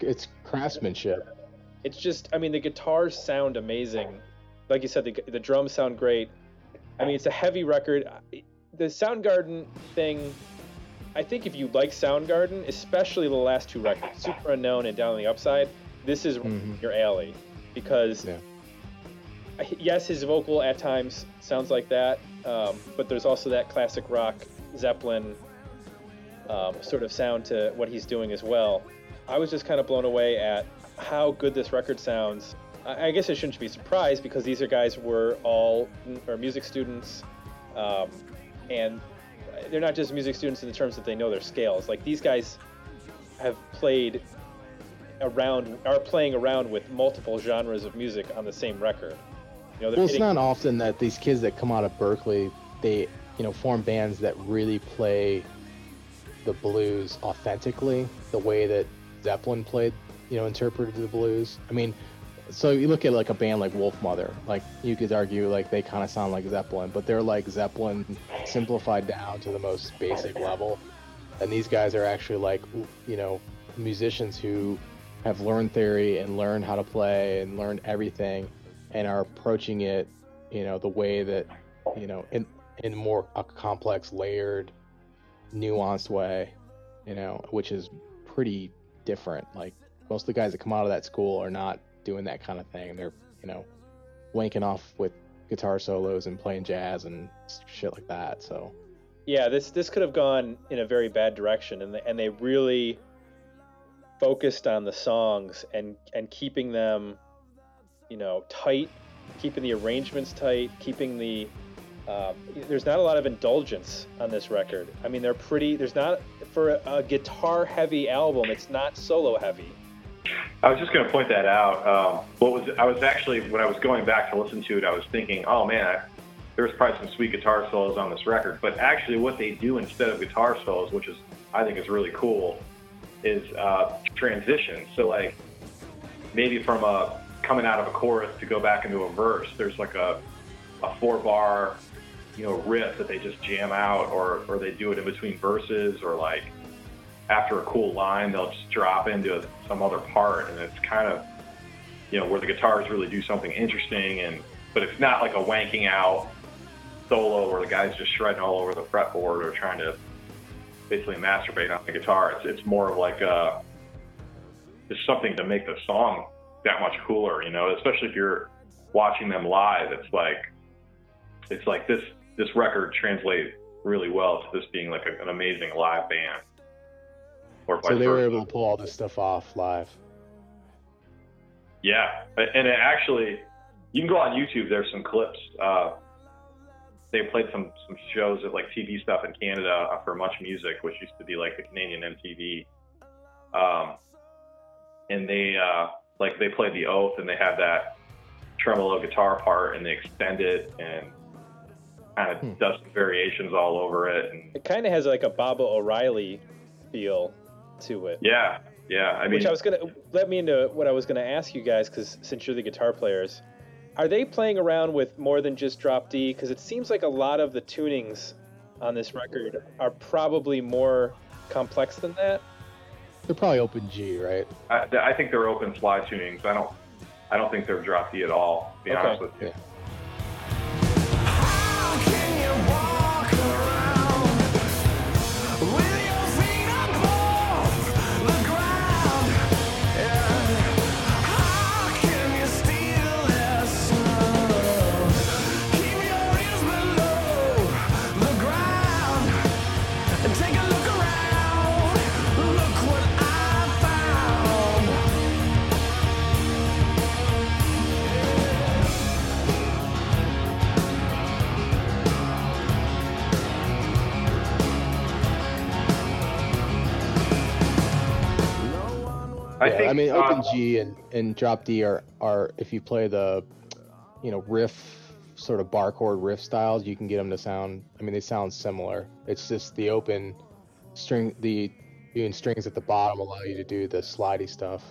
It's 0.01 0.27
it's 0.27 0.29
craftsmanship. 0.45 1.29
It's 1.85 1.99
just, 1.99 2.29
I 2.33 2.39
mean, 2.39 2.53
the 2.53 2.61
guitars 2.61 3.17
sound 3.17 3.57
amazing. 3.57 4.21
Like 4.69 4.83
you 4.83 4.89
said, 4.89 5.05
the, 5.05 5.17
the 5.29 5.39
drums 5.39 5.73
sound 5.73 5.99
great. 5.99 6.29
I 6.99 7.05
mean, 7.05 7.15
it's 7.15 7.27
a 7.27 7.31
heavy 7.31 7.63
record. 7.63 8.09
The 8.77 8.85
Soundgarden 8.85 9.67
thing, 9.95 10.35
I 11.15 11.23
think 11.23 11.47
if 11.47 11.55
you 11.55 11.69
like 11.69 11.91
Soundgarden, 11.91 12.67
especially 12.67 13.29
the 13.29 13.35
last 13.35 13.69
two 13.69 13.81
records, 13.81 14.25
Superunknown 14.25 14.89
and 14.89 14.97
Down 14.97 15.13
on 15.13 15.19
the 15.19 15.27
Upside, 15.27 15.69
this 16.05 16.25
is 16.25 16.39
Mhm. 16.39 16.81
your 16.83 16.93
alley. 16.93 17.35
Because, 17.75 18.25
Yeah. 18.25 18.39
Yes, 19.79 20.07
his 20.07 20.23
vocal 20.23 20.63
at 20.63 20.77
times 20.77 21.25
sounds 21.41 21.71
like 21.71 21.89
that, 21.89 22.19
um, 22.45 22.77
but 22.97 23.09
there's 23.09 23.25
also 23.25 23.49
that 23.51 23.71
classic 23.71 24.05
rock 24.11 24.35
Zeppelin 24.77 25.35
um, 26.51 26.81
sort 26.83 27.03
of 27.03 27.11
sound 27.11 27.45
to 27.47 27.73
what 27.75 27.89
he's 27.89 28.05
doing 28.07 28.33
as 28.33 28.43
well. 28.43 28.83
I 29.29 29.39
was 29.39 29.51
just 29.51 29.65
kind 29.65 29.81
of 29.81 29.87
blown 29.87 30.05
away 30.05 30.37
at 30.39 30.67
how 30.99 31.33
good 31.33 31.55
this 31.55 31.73
record 31.73 31.99
sounds. 32.01 32.55
I 32.85 33.07
I 33.07 33.11
guess 33.11 33.29
I 33.31 33.35
shouldn't 33.35 33.59
be 33.59 33.69
surprised 33.69 34.23
because 34.23 34.45
these 34.45 34.63
are 34.63 34.67
guys 34.67 34.95
who 34.95 35.03
were 35.03 35.37
all 35.43 35.89
are 36.29 36.37
music 36.37 36.65
students, 36.65 37.23
um, 37.75 38.09
and 38.71 39.01
they're 39.71 39.81
not 39.81 39.95
just 39.95 40.13
music 40.13 40.35
students 40.37 40.63
in 40.63 40.69
the 40.69 40.75
terms 40.75 40.97
that 40.97 41.05
they 41.05 41.15
know 41.15 41.31
their 41.31 41.41
scales. 41.41 41.89
Like 41.89 42.05
these 42.05 42.21
guys 42.21 42.59
have 43.41 43.57
played 43.73 44.21
around, 45.21 45.77
are 45.87 45.99
playing 45.99 46.35
around 46.35 46.71
with 46.71 46.89
multiple 46.91 47.39
genres 47.39 47.85
of 47.85 47.95
music 47.95 48.27
on 48.37 48.45
the 48.45 48.53
same 48.53 48.79
record. 48.79 49.17
You 49.81 49.87
know, 49.87 49.97
Well, 49.97 50.05
it's 50.05 50.13
hitting- 50.13 50.27
not 50.27 50.37
often 50.39 50.79
that 50.79 50.99
these 50.99 51.19
kids 51.19 51.41
that 51.43 51.57
come 51.57 51.73
out 51.73 51.85
of 51.85 51.99
Berklee, 51.99 52.51
they 52.83 53.09
you 53.39 53.43
know 53.45 53.53
form 53.53 53.83
bands 53.83 54.19
that 54.21 54.37
really 54.41 54.79
play 54.79 55.43
the 56.45 56.53
blues 56.55 57.19
authentically, 57.23 58.09
the 58.31 58.39
way 58.39 58.67
that 58.67 58.87
Zeppelin 59.27 59.65
played, 59.65 59.93
you 60.31 60.37
know, 60.37 60.47
interpreted 60.47 60.95
the 60.95 61.09
blues. 61.09 61.59
I 61.69 61.73
mean, 61.73 61.93
so 62.51 62.71
you 62.71 62.87
look 62.87 63.05
at 63.05 63.13
like 63.13 63.29
a 63.29 63.35
band 63.35 63.59
like 63.59 63.73
Wolfmother, 63.73 64.33
like 64.47 64.63
you 64.85 64.95
could 64.95 65.11
argue 65.11 65.49
like 65.49 65.69
they 65.69 65.83
kind 65.83 66.05
of 66.05 66.11
sound 66.11 66.31
like 66.31 66.47
Zeppelin, 66.49 66.91
but 66.95 67.05
they're 67.05 67.23
like 67.23 67.49
Zeppelin 67.49 68.17
simplified 68.45 69.09
down 69.09 69.41
to 69.41 69.51
the 69.51 69.59
most 69.59 69.99
basic 69.99 70.39
level. 70.39 70.79
And 71.41 71.51
these 71.51 71.67
guys 71.67 71.97
are 71.97 72.05
actually 72.05 72.39
like 72.39 72.63
you 73.09 73.17
know 73.17 73.41
musicians 73.77 74.39
who 74.39 74.79
have 75.25 75.41
learned 75.41 75.73
theory 75.73 76.19
and 76.19 76.37
learned 76.37 76.65
how 76.65 76.77
to 76.77 76.85
play 76.85 77.41
and 77.41 77.59
learned 77.59 77.81
everything 77.85 78.49
and 78.93 79.09
are 79.09 79.23
approaching 79.23 79.81
it, 79.81 80.07
you 80.53 80.63
know, 80.63 80.79
the 80.79 80.89
way 80.89 81.25
that, 81.25 81.47
you 81.97 82.07
know, 82.07 82.25
in 82.31 82.47
in 82.85 82.95
more 82.95 83.27
a 83.35 83.43
complex, 83.43 84.13
layered, 84.13 84.71
nuanced 85.53 86.11
way, 86.11 86.51
you 87.07 87.17
know, 87.17 87.45
which 87.51 87.73
is 87.73 87.91
pretty 88.25 88.71
different. 89.07 89.47
Like 89.55 89.73
most 90.11 90.25
of 90.25 90.27
the 90.27 90.35
guys 90.35 90.53
that 90.53 90.59
come 90.59 90.75
out 90.75 90.83
of 90.85 90.91
that 90.91 91.07
school 91.07 91.43
are 91.43 91.51
not 91.51 91.81
doing 92.05 92.25
that 92.25 92.43
kind 92.43 92.61
of 92.61 92.67
thing. 92.67 92.95
They're, 92.97 93.15
you 93.43 93.49
know, 93.49 93.65
wanking 94.35 94.63
off 94.63 94.93
with 94.99 95.13
guitar 95.49 95.79
solos 95.79 96.27
and 96.27 96.39
playing 96.39 96.65
jazz 96.65 97.07
and 97.07 97.31
shit 97.67 97.95
like 97.95 98.07
that. 98.09 98.43
So 98.43 98.73
yeah, 99.27 99.49
this 99.49 99.71
this 99.71 99.91
could 99.91 100.03
have 100.03 100.13
gone 100.13 100.57
in 100.71 100.79
a 100.79 100.87
very 100.87 101.09
bad 101.09 101.35
direction, 101.35 101.83
and 101.83 101.95
and 102.07 102.19
they 102.19 102.29
really 102.29 102.99
focused 104.21 104.67
on 104.67 104.85
the 104.85 104.93
songs 104.93 105.65
and 105.75 105.97
and 106.15 106.31
keeping 106.31 106.71
them, 106.71 107.19
you 108.09 108.17
know, 108.17 108.45
tight, 108.49 108.89
keeping 109.41 109.63
the 109.63 109.75
arrangements 109.75 110.33
tight, 110.33 110.71
keeping 110.79 111.19
the. 111.19 111.49
Uh, 112.09 112.35
there's 112.69 112.87
not 112.87 112.99
a 112.99 113.03
lot 113.03 113.17
of 113.17 113.27
indulgence 113.27 114.07
on 114.21 114.31
this 114.31 114.51
record. 114.51 114.87
I 115.05 115.09
mean, 115.09 115.23
they're 115.23 115.35
pretty. 115.35 115.77
There's 115.77 115.95
not 115.95 116.21
for 116.53 116.81
a, 116.87 117.03
guitar-heavy 117.03 118.09
album. 118.09 118.51
It's 118.51 118.71
not 118.71 118.97
solo-heavy. 118.97 119.71
I 120.63 120.71
was 120.71 120.79
just 120.79 120.93
going 120.93 121.05
to 121.05 121.11
point 121.11 121.29
that 121.29 121.47
out. 121.47 121.87
Um, 121.87 122.25
what 122.39 122.53
was 122.53 122.77
I 122.79 122.85
was 122.85 123.03
actually 123.03 123.41
when 123.51 123.61
I 123.61 123.67
was 123.67 123.79
going 123.79 124.05
back 124.05 124.31
to 124.31 124.41
listen 124.41 124.63
to 124.63 124.79
it, 124.79 124.85
I 124.85 124.93
was 124.93 125.05
thinking, 125.11 125.45
oh 125.47 125.67
man, 125.67 125.85
I, 125.85 126.03
there 126.55 126.65
was 126.65 126.75
probably 126.77 126.99
some 127.05 127.15
sweet 127.15 127.33
guitar 127.33 127.69
solos 127.71 127.99
on 127.99 128.11
this 128.11 128.27
record. 128.27 128.59
But 128.61 128.79
actually, 128.79 129.19
what 129.19 129.37
they 129.37 129.53
do 129.53 129.79
instead 129.79 130.09
of 130.09 130.21
guitar 130.21 130.57
solos, 130.65 130.93
which 130.93 131.09
is 131.09 131.17
I 131.53 131.65
think 131.65 131.77
is 131.77 131.89
really 131.89 132.11
cool, 132.15 132.63
is 133.25 133.53
uh, 133.55 133.99
transition. 134.15 134.87
So 134.95 135.09
like 135.09 135.35
maybe 136.35 136.63
from 136.63 136.85
a 136.85 137.21
coming 137.43 137.67
out 137.67 137.81
of 137.81 137.89
a 137.89 137.91
chorus 137.91 138.31
to 138.41 138.47
go 138.47 138.61
back 138.61 138.85
into 138.85 139.03
a 139.03 139.11
verse, 139.11 139.49
there's 139.57 139.79
like 139.79 139.97
a 139.97 140.21
a 140.83 140.95
four 140.97 141.19
bar 141.19 141.77
you 142.37 142.45
know 142.45 142.55
riff 142.63 142.99
that 142.99 143.09
they 143.09 143.19
just 143.19 143.43
jam 143.43 143.73
out, 143.73 144.11
or 144.11 144.45
or 144.49 144.59
they 144.59 144.73
do 144.73 144.93
it 144.93 144.99
in 144.99 145.05
between 145.05 145.39
verses, 145.39 146.03
or 146.03 146.17
like 146.17 146.45
after 147.29 147.61
a 147.61 147.65
cool 147.65 147.93
line, 147.93 148.33
they'll 148.33 148.51
just 148.51 148.71
drop 148.71 149.09
into 149.09 149.49
some 149.67 149.83
other 149.83 149.99
part, 149.99 150.51
and 150.51 150.59
it's 150.59 150.79
kind 150.81 151.09
of 151.09 151.25
you 152.11 152.21
know, 152.21 152.27
where 152.27 152.41
the 152.41 152.47
guitars 152.47 152.89
really 152.89 153.09
do 153.09 153.23
something 153.23 153.51
interesting, 153.53 154.21
and 154.21 154.43
but 154.75 154.83
it's 154.83 154.99
not 155.01 155.23
like 155.23 155.33
a 155.33 155.43
wanking 155.43 155.89
out 155.89 156.29
solo 157.09 157.51
where 157.51 157.61
the 157.61 157.67
guy's 157.67 157.97
just 157.97 158.15
shredding 158.17 158.41
all 158.41 158.59
over 158.59 158.75
the 158.75 158.83
fretboard 158.83 159.45
or 159.45 159.53
trying 159.53 159.79
to 159.79 159.97
basically 160.89 161.17
masturbate 161.17 161.77
on 161.77 161.85
the 161.87 161.93
guitar. 161.93 162.33
It's 162.33 162.59
it's 162.59 162.67
more 162.67 162.91
of 162.91 162.99
like 162.99 163.21
a 163.21 163.63
just 164.89 165.05
something 165.07 165.37
to 165.37 165.45
make 165.45 165.67
the 165.67 165.77
song 165.87 166.27
that 166.65 166.81
much 166.81 166.95
cooler, 167.07 167.43
you 167.43 167.51
know. 167.51 167.75
Especially 167.75 168.09
if 168.09 168.15
you're 168.15 168.51
watching 168.93 169.29
them 169.29 169.47
live, 169.47 169.93
it's 169.93 170.13
like 170.13 170.53
it's 171.51 171.67
like 171.67 171.89
this 171.89 172.03
this 172.37 172.49
record 172.55 172.95
translates 172.95 173.55
really 173.85 174.11
well 174.11 174.43
to 174.43 174.59
this 174.59 174.69
being 174.73 174.91
like 174.91 175.03
a, 175.07 175.23
an 175.23 175.29
amazing 175.29 175.71
live 175.77 176.09
band. 176.09 176.43
Or 177.67 177.81
so 177.83 177.97
they 177.99 178.07
were 178.07 178.21
able 178.21 178.45
to 178.45 178.53
pull 178.53 178.65
all 178.65 178.77
this 178.77 178.93
stuff 178.93 179.19
off 179.19 179.57
live. 179.57 179.89
Yeah, 181.83 182.25
and 182.37 182.67
it 182.67 182.79
actually, 182.81 183.41
you 183.93 184.03
can 184.03 184.09
go 184.09 184.19
on 184.19 184.33
YouTube. 184.37 184.69
There's 184.69 184.91
some 184.91 185.03
clips. 185.03 185.39
Uh, 185.61 185.93
they 187.13 187.23
played 187.31 187.47
some 187.53 187.73
some 187.87 187.97
shows 188.15 188.41
at 188.45 188.53
like 188.53 188.67
TV 188.77 189.01
stuff 189.03 189.25
in 189.25 189.33
Canada 189.35 190.01
for 190.05 190.15
Much 190.15 190.33
Music, 190.41 190.83
which 190.83 190.95
used 191.01 191.13
to 191.19 191.25
be 191.25 191.37
like 191.37 191.57
the 191.57 191.63
Canadian 191.65 192.03
MTV. 192.03 192.67
Um, 193.55 193.97
and 195.11 195.29
they 195.29 195.57
uh, 195.57 195.89
like 196.19 196.39
they 196.39 196.49
played 196.49 196.73
the 196.73 196.87
Oaf, 196.87 197.19
and 197.19 197.29
they 197.29 197.37
had 197.37 197.57
that 197.57 197.97
tremolo 198.59 199.01
guitar 199.01 199.41
part, 199.43 199.77
and 199.77 199.85
they 199.85 199.93
extended 199.93 200.47
it 200.47 200.75
and 200.79 201.07
kind 202.17 202.33
of 202.33 202.39
hmm. 202.39 202.53
does 202.55 202.81
some 202.81 202.93
variations 202.93 203.53
all 203.53 203.79
over 203.79 204.09
it. 204.09 204.33
And 204.33 204.57
it 204.57 204.65
kind 204.65 204.87
of 204.87 204.93
has 204.93 205.07
like 205.07 205.23
a 205.23 205.31
Baba 205.31 205.63
O'Riley 205.63 206.41
feel 206.91 207.33
to 207.83 208.07
it. 208.07 208.19
Yeah, 208.23 208.59
yeah. 208.89 209.13
I 209.13 209.25
mean, 209.25 209.35
which 209.35 209.47
I 209.47 209.51
was 209.51 209.63
gonna 209.63 209.79
let 210.13 210.29
me 210.29 210.39
into 210.39 210.71
what 210.73 210.87
I 210.87 210.93
was 210.93 211.07
gonna 211.07 211.21
ask 211.21 211.55
you 211.55 211.63
guys 211.63 211.89
because 211.89 212.19
since 212.23 212.47
you're 212.47 212.57
the 212.57 212.63
guitar 212.63 212.93
players, 212.93 213.43
are 213.97 214.09
they 214.09 214.25
playing 214.25 214.59
around 214.59 214.93
with 214.93 215.19
more 215.19 215.41
than 215.41 215.57
just 215.57 215.79
drop 215.79 216.11
D? 216.11 216.33
Because 216.33 216.51
it 216.51 216.61
seems 216.61 216.91
like 216.91 217.03
a 217.03 217.09
lot 217.09 217.41
of 217.41 217.53
the 217.53 217.61
tunings 217.61 218.35
on 218.81 218.95
this 218.95 219.15
record 219.15 219.63
are 219.79 219.91
probably 219.91 220.61
more 220.61 221.15
complex 221.49 221.97
than 221.97 222.13
that. 222.15 222.41
They're 223.27 223.35
probably 223.35 223.59
open 223.59 223.89
G, 223.91 224.19
right? 224.19 224.47
I, 224.71 224.87
I 224.99 225.13
think 225.13 225.31
they're 225.31 225.49
open 225.49 225.75
slide 225.79 226.07
tunings. 226.07 226.45
I 226.45 226.55
don't, 226.55 226.71
I 227.31 227.37
don't 227.37 227.51
think 227.51 227.67
they're 227.67 227.83
drop 227.83 228.13
D 228.13 228.23
at 228.23 228.31
all. 228.31 228.77
To 228.79 228.85
be 228.85 228.91
okay. 228.93 229.01
honest 229.01 229.21
with 229.21 229.33
you. 229.41 229.49
Yeah. 229.49 229.55
I, 269.61 269.71
think, 269.71 269.91
I 269.91 269.93
mean, 269.93 270.11
Open 270.11 270.41
uh, 270.41 270.53
G 270.53 270.79
and, 270.79 270.95
and 271.13 271.35
Drop 271.35 271.65
D 271.65 271.83
are, 271.83 272.05
are, 272.21 272.51
if 272.59 272.73
you 272.73 272.81
play 272.81 273.09
the, 273.09 273.43
you 274.23 274.31
know, 274.31 274.45
riff, 274.47 275.15
sort 275.35 275.61
of 275.61 275.71
bar 275.71 275.93
chord 275.93 276.19
riff 276.19 276.41
styles, 276.41 276.87
you 276.87 276.97
can 276.97 277.07
get 277.07 277.17
them 277.17 277.31
to 277.31 277.39
sound, 277.39 277.85
I 277.99 278.03
mean, 278.03 278.13
they 278.13 278.21
sound 278.21 278.53
similar. 278.53 279.07
It's 279.27 279.49
just 279.49 279.75
the 279.77 279.91
open 279.91 280.35
string, 280.95 281.35
the 281.41 281.71
doing 282.15 282.33
strings 282.33 282.67
at 282.67 282.75
the 282.75 282.81
bottom 282.81 283.21
allow 283.21 283.43
you 283.43 283.57
to 283.57 283.65
do 283.65 283.87
the 283.87 283.99
slidey 283.99 284.49
stuff. 284.49 284.83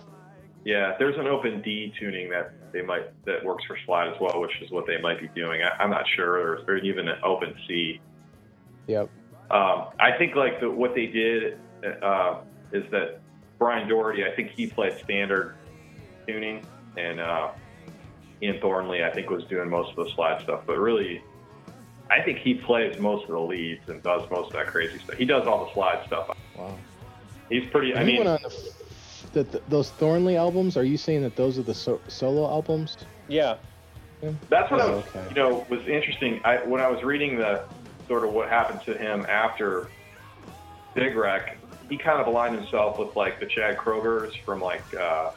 Yeah, 0.64 0.94
there's 0.98 1.16
an 1.16 1.26
open 1.26 1.62
D 1.62 1.92
tuning 1.98 2.28
that 2.30 2.52
they 2.72 2.82
might, 2.82 3.24
that 3.24 3.44
works 3.44 3.64
for 3.66 3.78
slide 3.86 4.08
as 4.08 4.20
well, 4.20 4.40
which 4.40 4.60
is 4.62 4.70
what 4.70 4.86
they 4.86 5.00
might 5.00 5.20
be 5.20 5.28
doing. 5.28 5.62
I, 5.62 5.82
am 5.82 5.90
not 5.90 6.04
sure, 6.14 6.32
or, 6.32 6.64
or 6.66 6.78
even 6.78 7.08
an 7.08 7.18
open 7.22 7.54
C. 7.68 8.00
Yep. 8.88 9.10
Um, 9.50 9.86
I 10.00 10.10
think 10.18 10.34
like 10.34 10.60
the, 10.60 10.68
what 10.68 10.94
they 10.94 11.06
did 11.06 11.58
uh, 12.02 12.40
is 12.72 12.84
that 12.90 13.20
Brian 13.58 13.88
Doherty, 13.88 14.24
I 14.24 14.30
think 14.30 14.50
he 14.50 14.66
played 14.66 14.98
standard 14.98 15.54
tuning, 16.26 16.64
and 16.96 17.20
uh, 17.20 17.50
Ian 18.42 18.60
Thornley, 18.60 19.04
I 19.04 19.10
think, 19.10 19.30
was 19.30 19.44
doing 19.44 19.68
most 19.68 19.96
of 19.96 20.04
the 20.04 20.12
slide 20.12 20.42
stuff. 20.42 20.62
But 20.66 20.78
really, 20.78 21.22
I 22.10 22.20
think 22.20 22.38
he 22.38 22.54
plays 22.54 22.98
most 22.98 23.24
of 23.24 23.30
the 23.30 23.40
leads 23.40 23.88
and 23.88 24.02
does 24.02 24.28
most 24.30 24.48
of 24.48 24.52
that 24.54 24.66
crazy 24.66 24.98
stuff. 24.98 25.16
He 25.16 25.24
does 25.24 25.46
all 25.46 25.66
the 25.66 25.72
slide 25.72 26.04
stuff. 26.06 26.30
Wow. 26.56 26.76
He's 27.48 27.66
pretty. 27.68 27.94
I 27.94 28.04
mean, 28.04 28.24
the, 28.24 28.72
the, 29.32 29.42
the, 29.44 29.62
those 29.68 29.90
Thornley 29.90 30.36
albums. 30.36 30.76
Are 30.76 30.84
you 30.84 30.96
saying 30.96 31.22
that 31.22 31.36
those 31.36 31.58
are 31.58 31.62
the 31.62 31.74
so, 31.74 32.00
solo 32.08 32.48
albums? 32.48 32.98
Yeah. 33.28 33.56
yeah. 34.22 34.32
That's 34.48 34.70
what 34.70 34.80
oh, 34.80 34.84
I 34.84 34.94
was, 34.96 35.04
okay. 35.06 35.24
you 35.30 35.34
know, 35.36 35.66
was 35.70 35.86
interesting. 35.86 36.40
I 36.44 36.58
when 36.58 36.80
I 36.80 36.88
was 36.88 37.02
reading 37.02 37.38
the 37.38 37.64
sort 38.08 38.24
of 38.24 38.32
what 38.32 38.48
happened 38.48 38.82
to 38.82 38.96
him 38.96 39.26
after 39.28 39.88
Big 40.94 41.16
Wreck, 41.16 41.56
he 41.88 41.96
kind 41.96 42.20
of 42.20 42.26
aligned 42.26 42.56
himself 42.56 42.98
with 42.98 43.14
like 43.16 43.40
the 43.40 43.46
Chad 43.46 43.76
Kroegers 43.76 44.32
from 44.44 44.60
like 44.60 44.84
uh, 44.98 45.30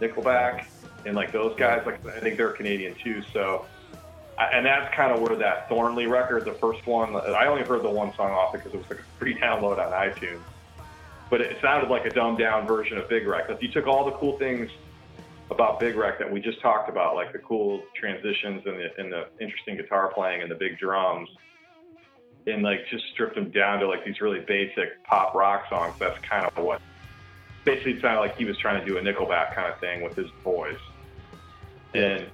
Nickelback 0.00 0.62
and 1.04 1.16
like 1.16 1.32
those 1.32 1.56
guys. 1.58 1.82
Like 1.84 2.04
I 2.06 2.20
think 2.20 2.36
they're 2.36 2.52
Canadian 2.52 2.94
too. 3.02 3.22
So, 3.32 3.66
and 4.38 4.64
that's 4.64 4.94
kind 4.94 5.12
of 5.12 5.20
where 5.20 5.36
that 5.36 5.68
Thornley 5.68 6.06
record, 6.06 6.44
the 6.44 6.58
first 6.60 6.86
one, 6.86 7.16
I 7.16 7.46
only 7.46 7.62
heard 7.62 7.82
the 7.82 7.90
one 7.90 8.12
song 8.16 8.30
off 8.30 8.54
it 8.54 8.58
because 8.58 8.74
it 8.74 8.78
was 8.78 8.86
like 8.90 9.00
a 9.00 9.18
free 9.18 9.38
download 9.38 9.78
on 9.78 9.92
iTunes. 9.92 10.42
But 11.30 11.40
it 11.40 11.56
sounded 11.62 11.90
like 11.90 12.04
a 12.04 12.10
dumbed 12.10 12.38
down 12.38 12.66
version 12.66 12.98
of 12.98 13.08
Big 13.08 13.26
Wreck. 13.26 13.44
If 13.48 13.62
you 13.62 13.70
took 13.72 13.86
all 13.86 14.04
the 14.04 14.12
cool 14.12 14.38
things 14.38 14.70
about 15.50 15.80
Big 15.80 15.96
Wreck 15.96 16.18
that 16.18 16.30
we 16.30 16.40
just 16.40 16.60
talked 16.60 16.88
about, 16.88 17.14
like 17.14 17.32
the 17.32 17.38
cool 17.38 17.82
transitions 17.98 18.62
and 18.66 18.78
the, 18.78 18.88
and 18.98 19.12
the 19.12 19.28
interesting 19.40 19.76
guitar 19.76 20.12
playing 20.14 20.42
and 20.42 20.50
the 20.50 20.54
big 20.54 20.78
drums, 20.78 21.28
and 22.46 22.62
like 22.62 22.86
just 22.90 23.04
stripped 23.12 23.34
them 23.34 23.50
down 23.50 23.80
to 23.80 23.88
like 23.88 24.04
these 24.04 24.20
really 24.20 24.40
basic 24.40 25.02
pop 25.04 25.34
rock 25.34 25.64
songs. 25.68 25.94
That's 25.98 26.18
kind 26.20 26.44
of 26.44 26.64
what 26.64 26.80
basically 27.64 27.92
it 27.92 28.02
sounded 28.02 28.20
like 28.20 28.36
he 28.36 28.44
was 28.44 28.56
trying 28.58 28.80
to 28.80 28.86
do 28.86 28.98
a 28.98 29.00
Nickelback 29.00 29.54
kind 29.54 29.72
of 29.72 29.78
thing 29.80 30.02
with 30.02 30.16
his 30.16 30.30
voice. 30.42 30.78
And 31.94 32.26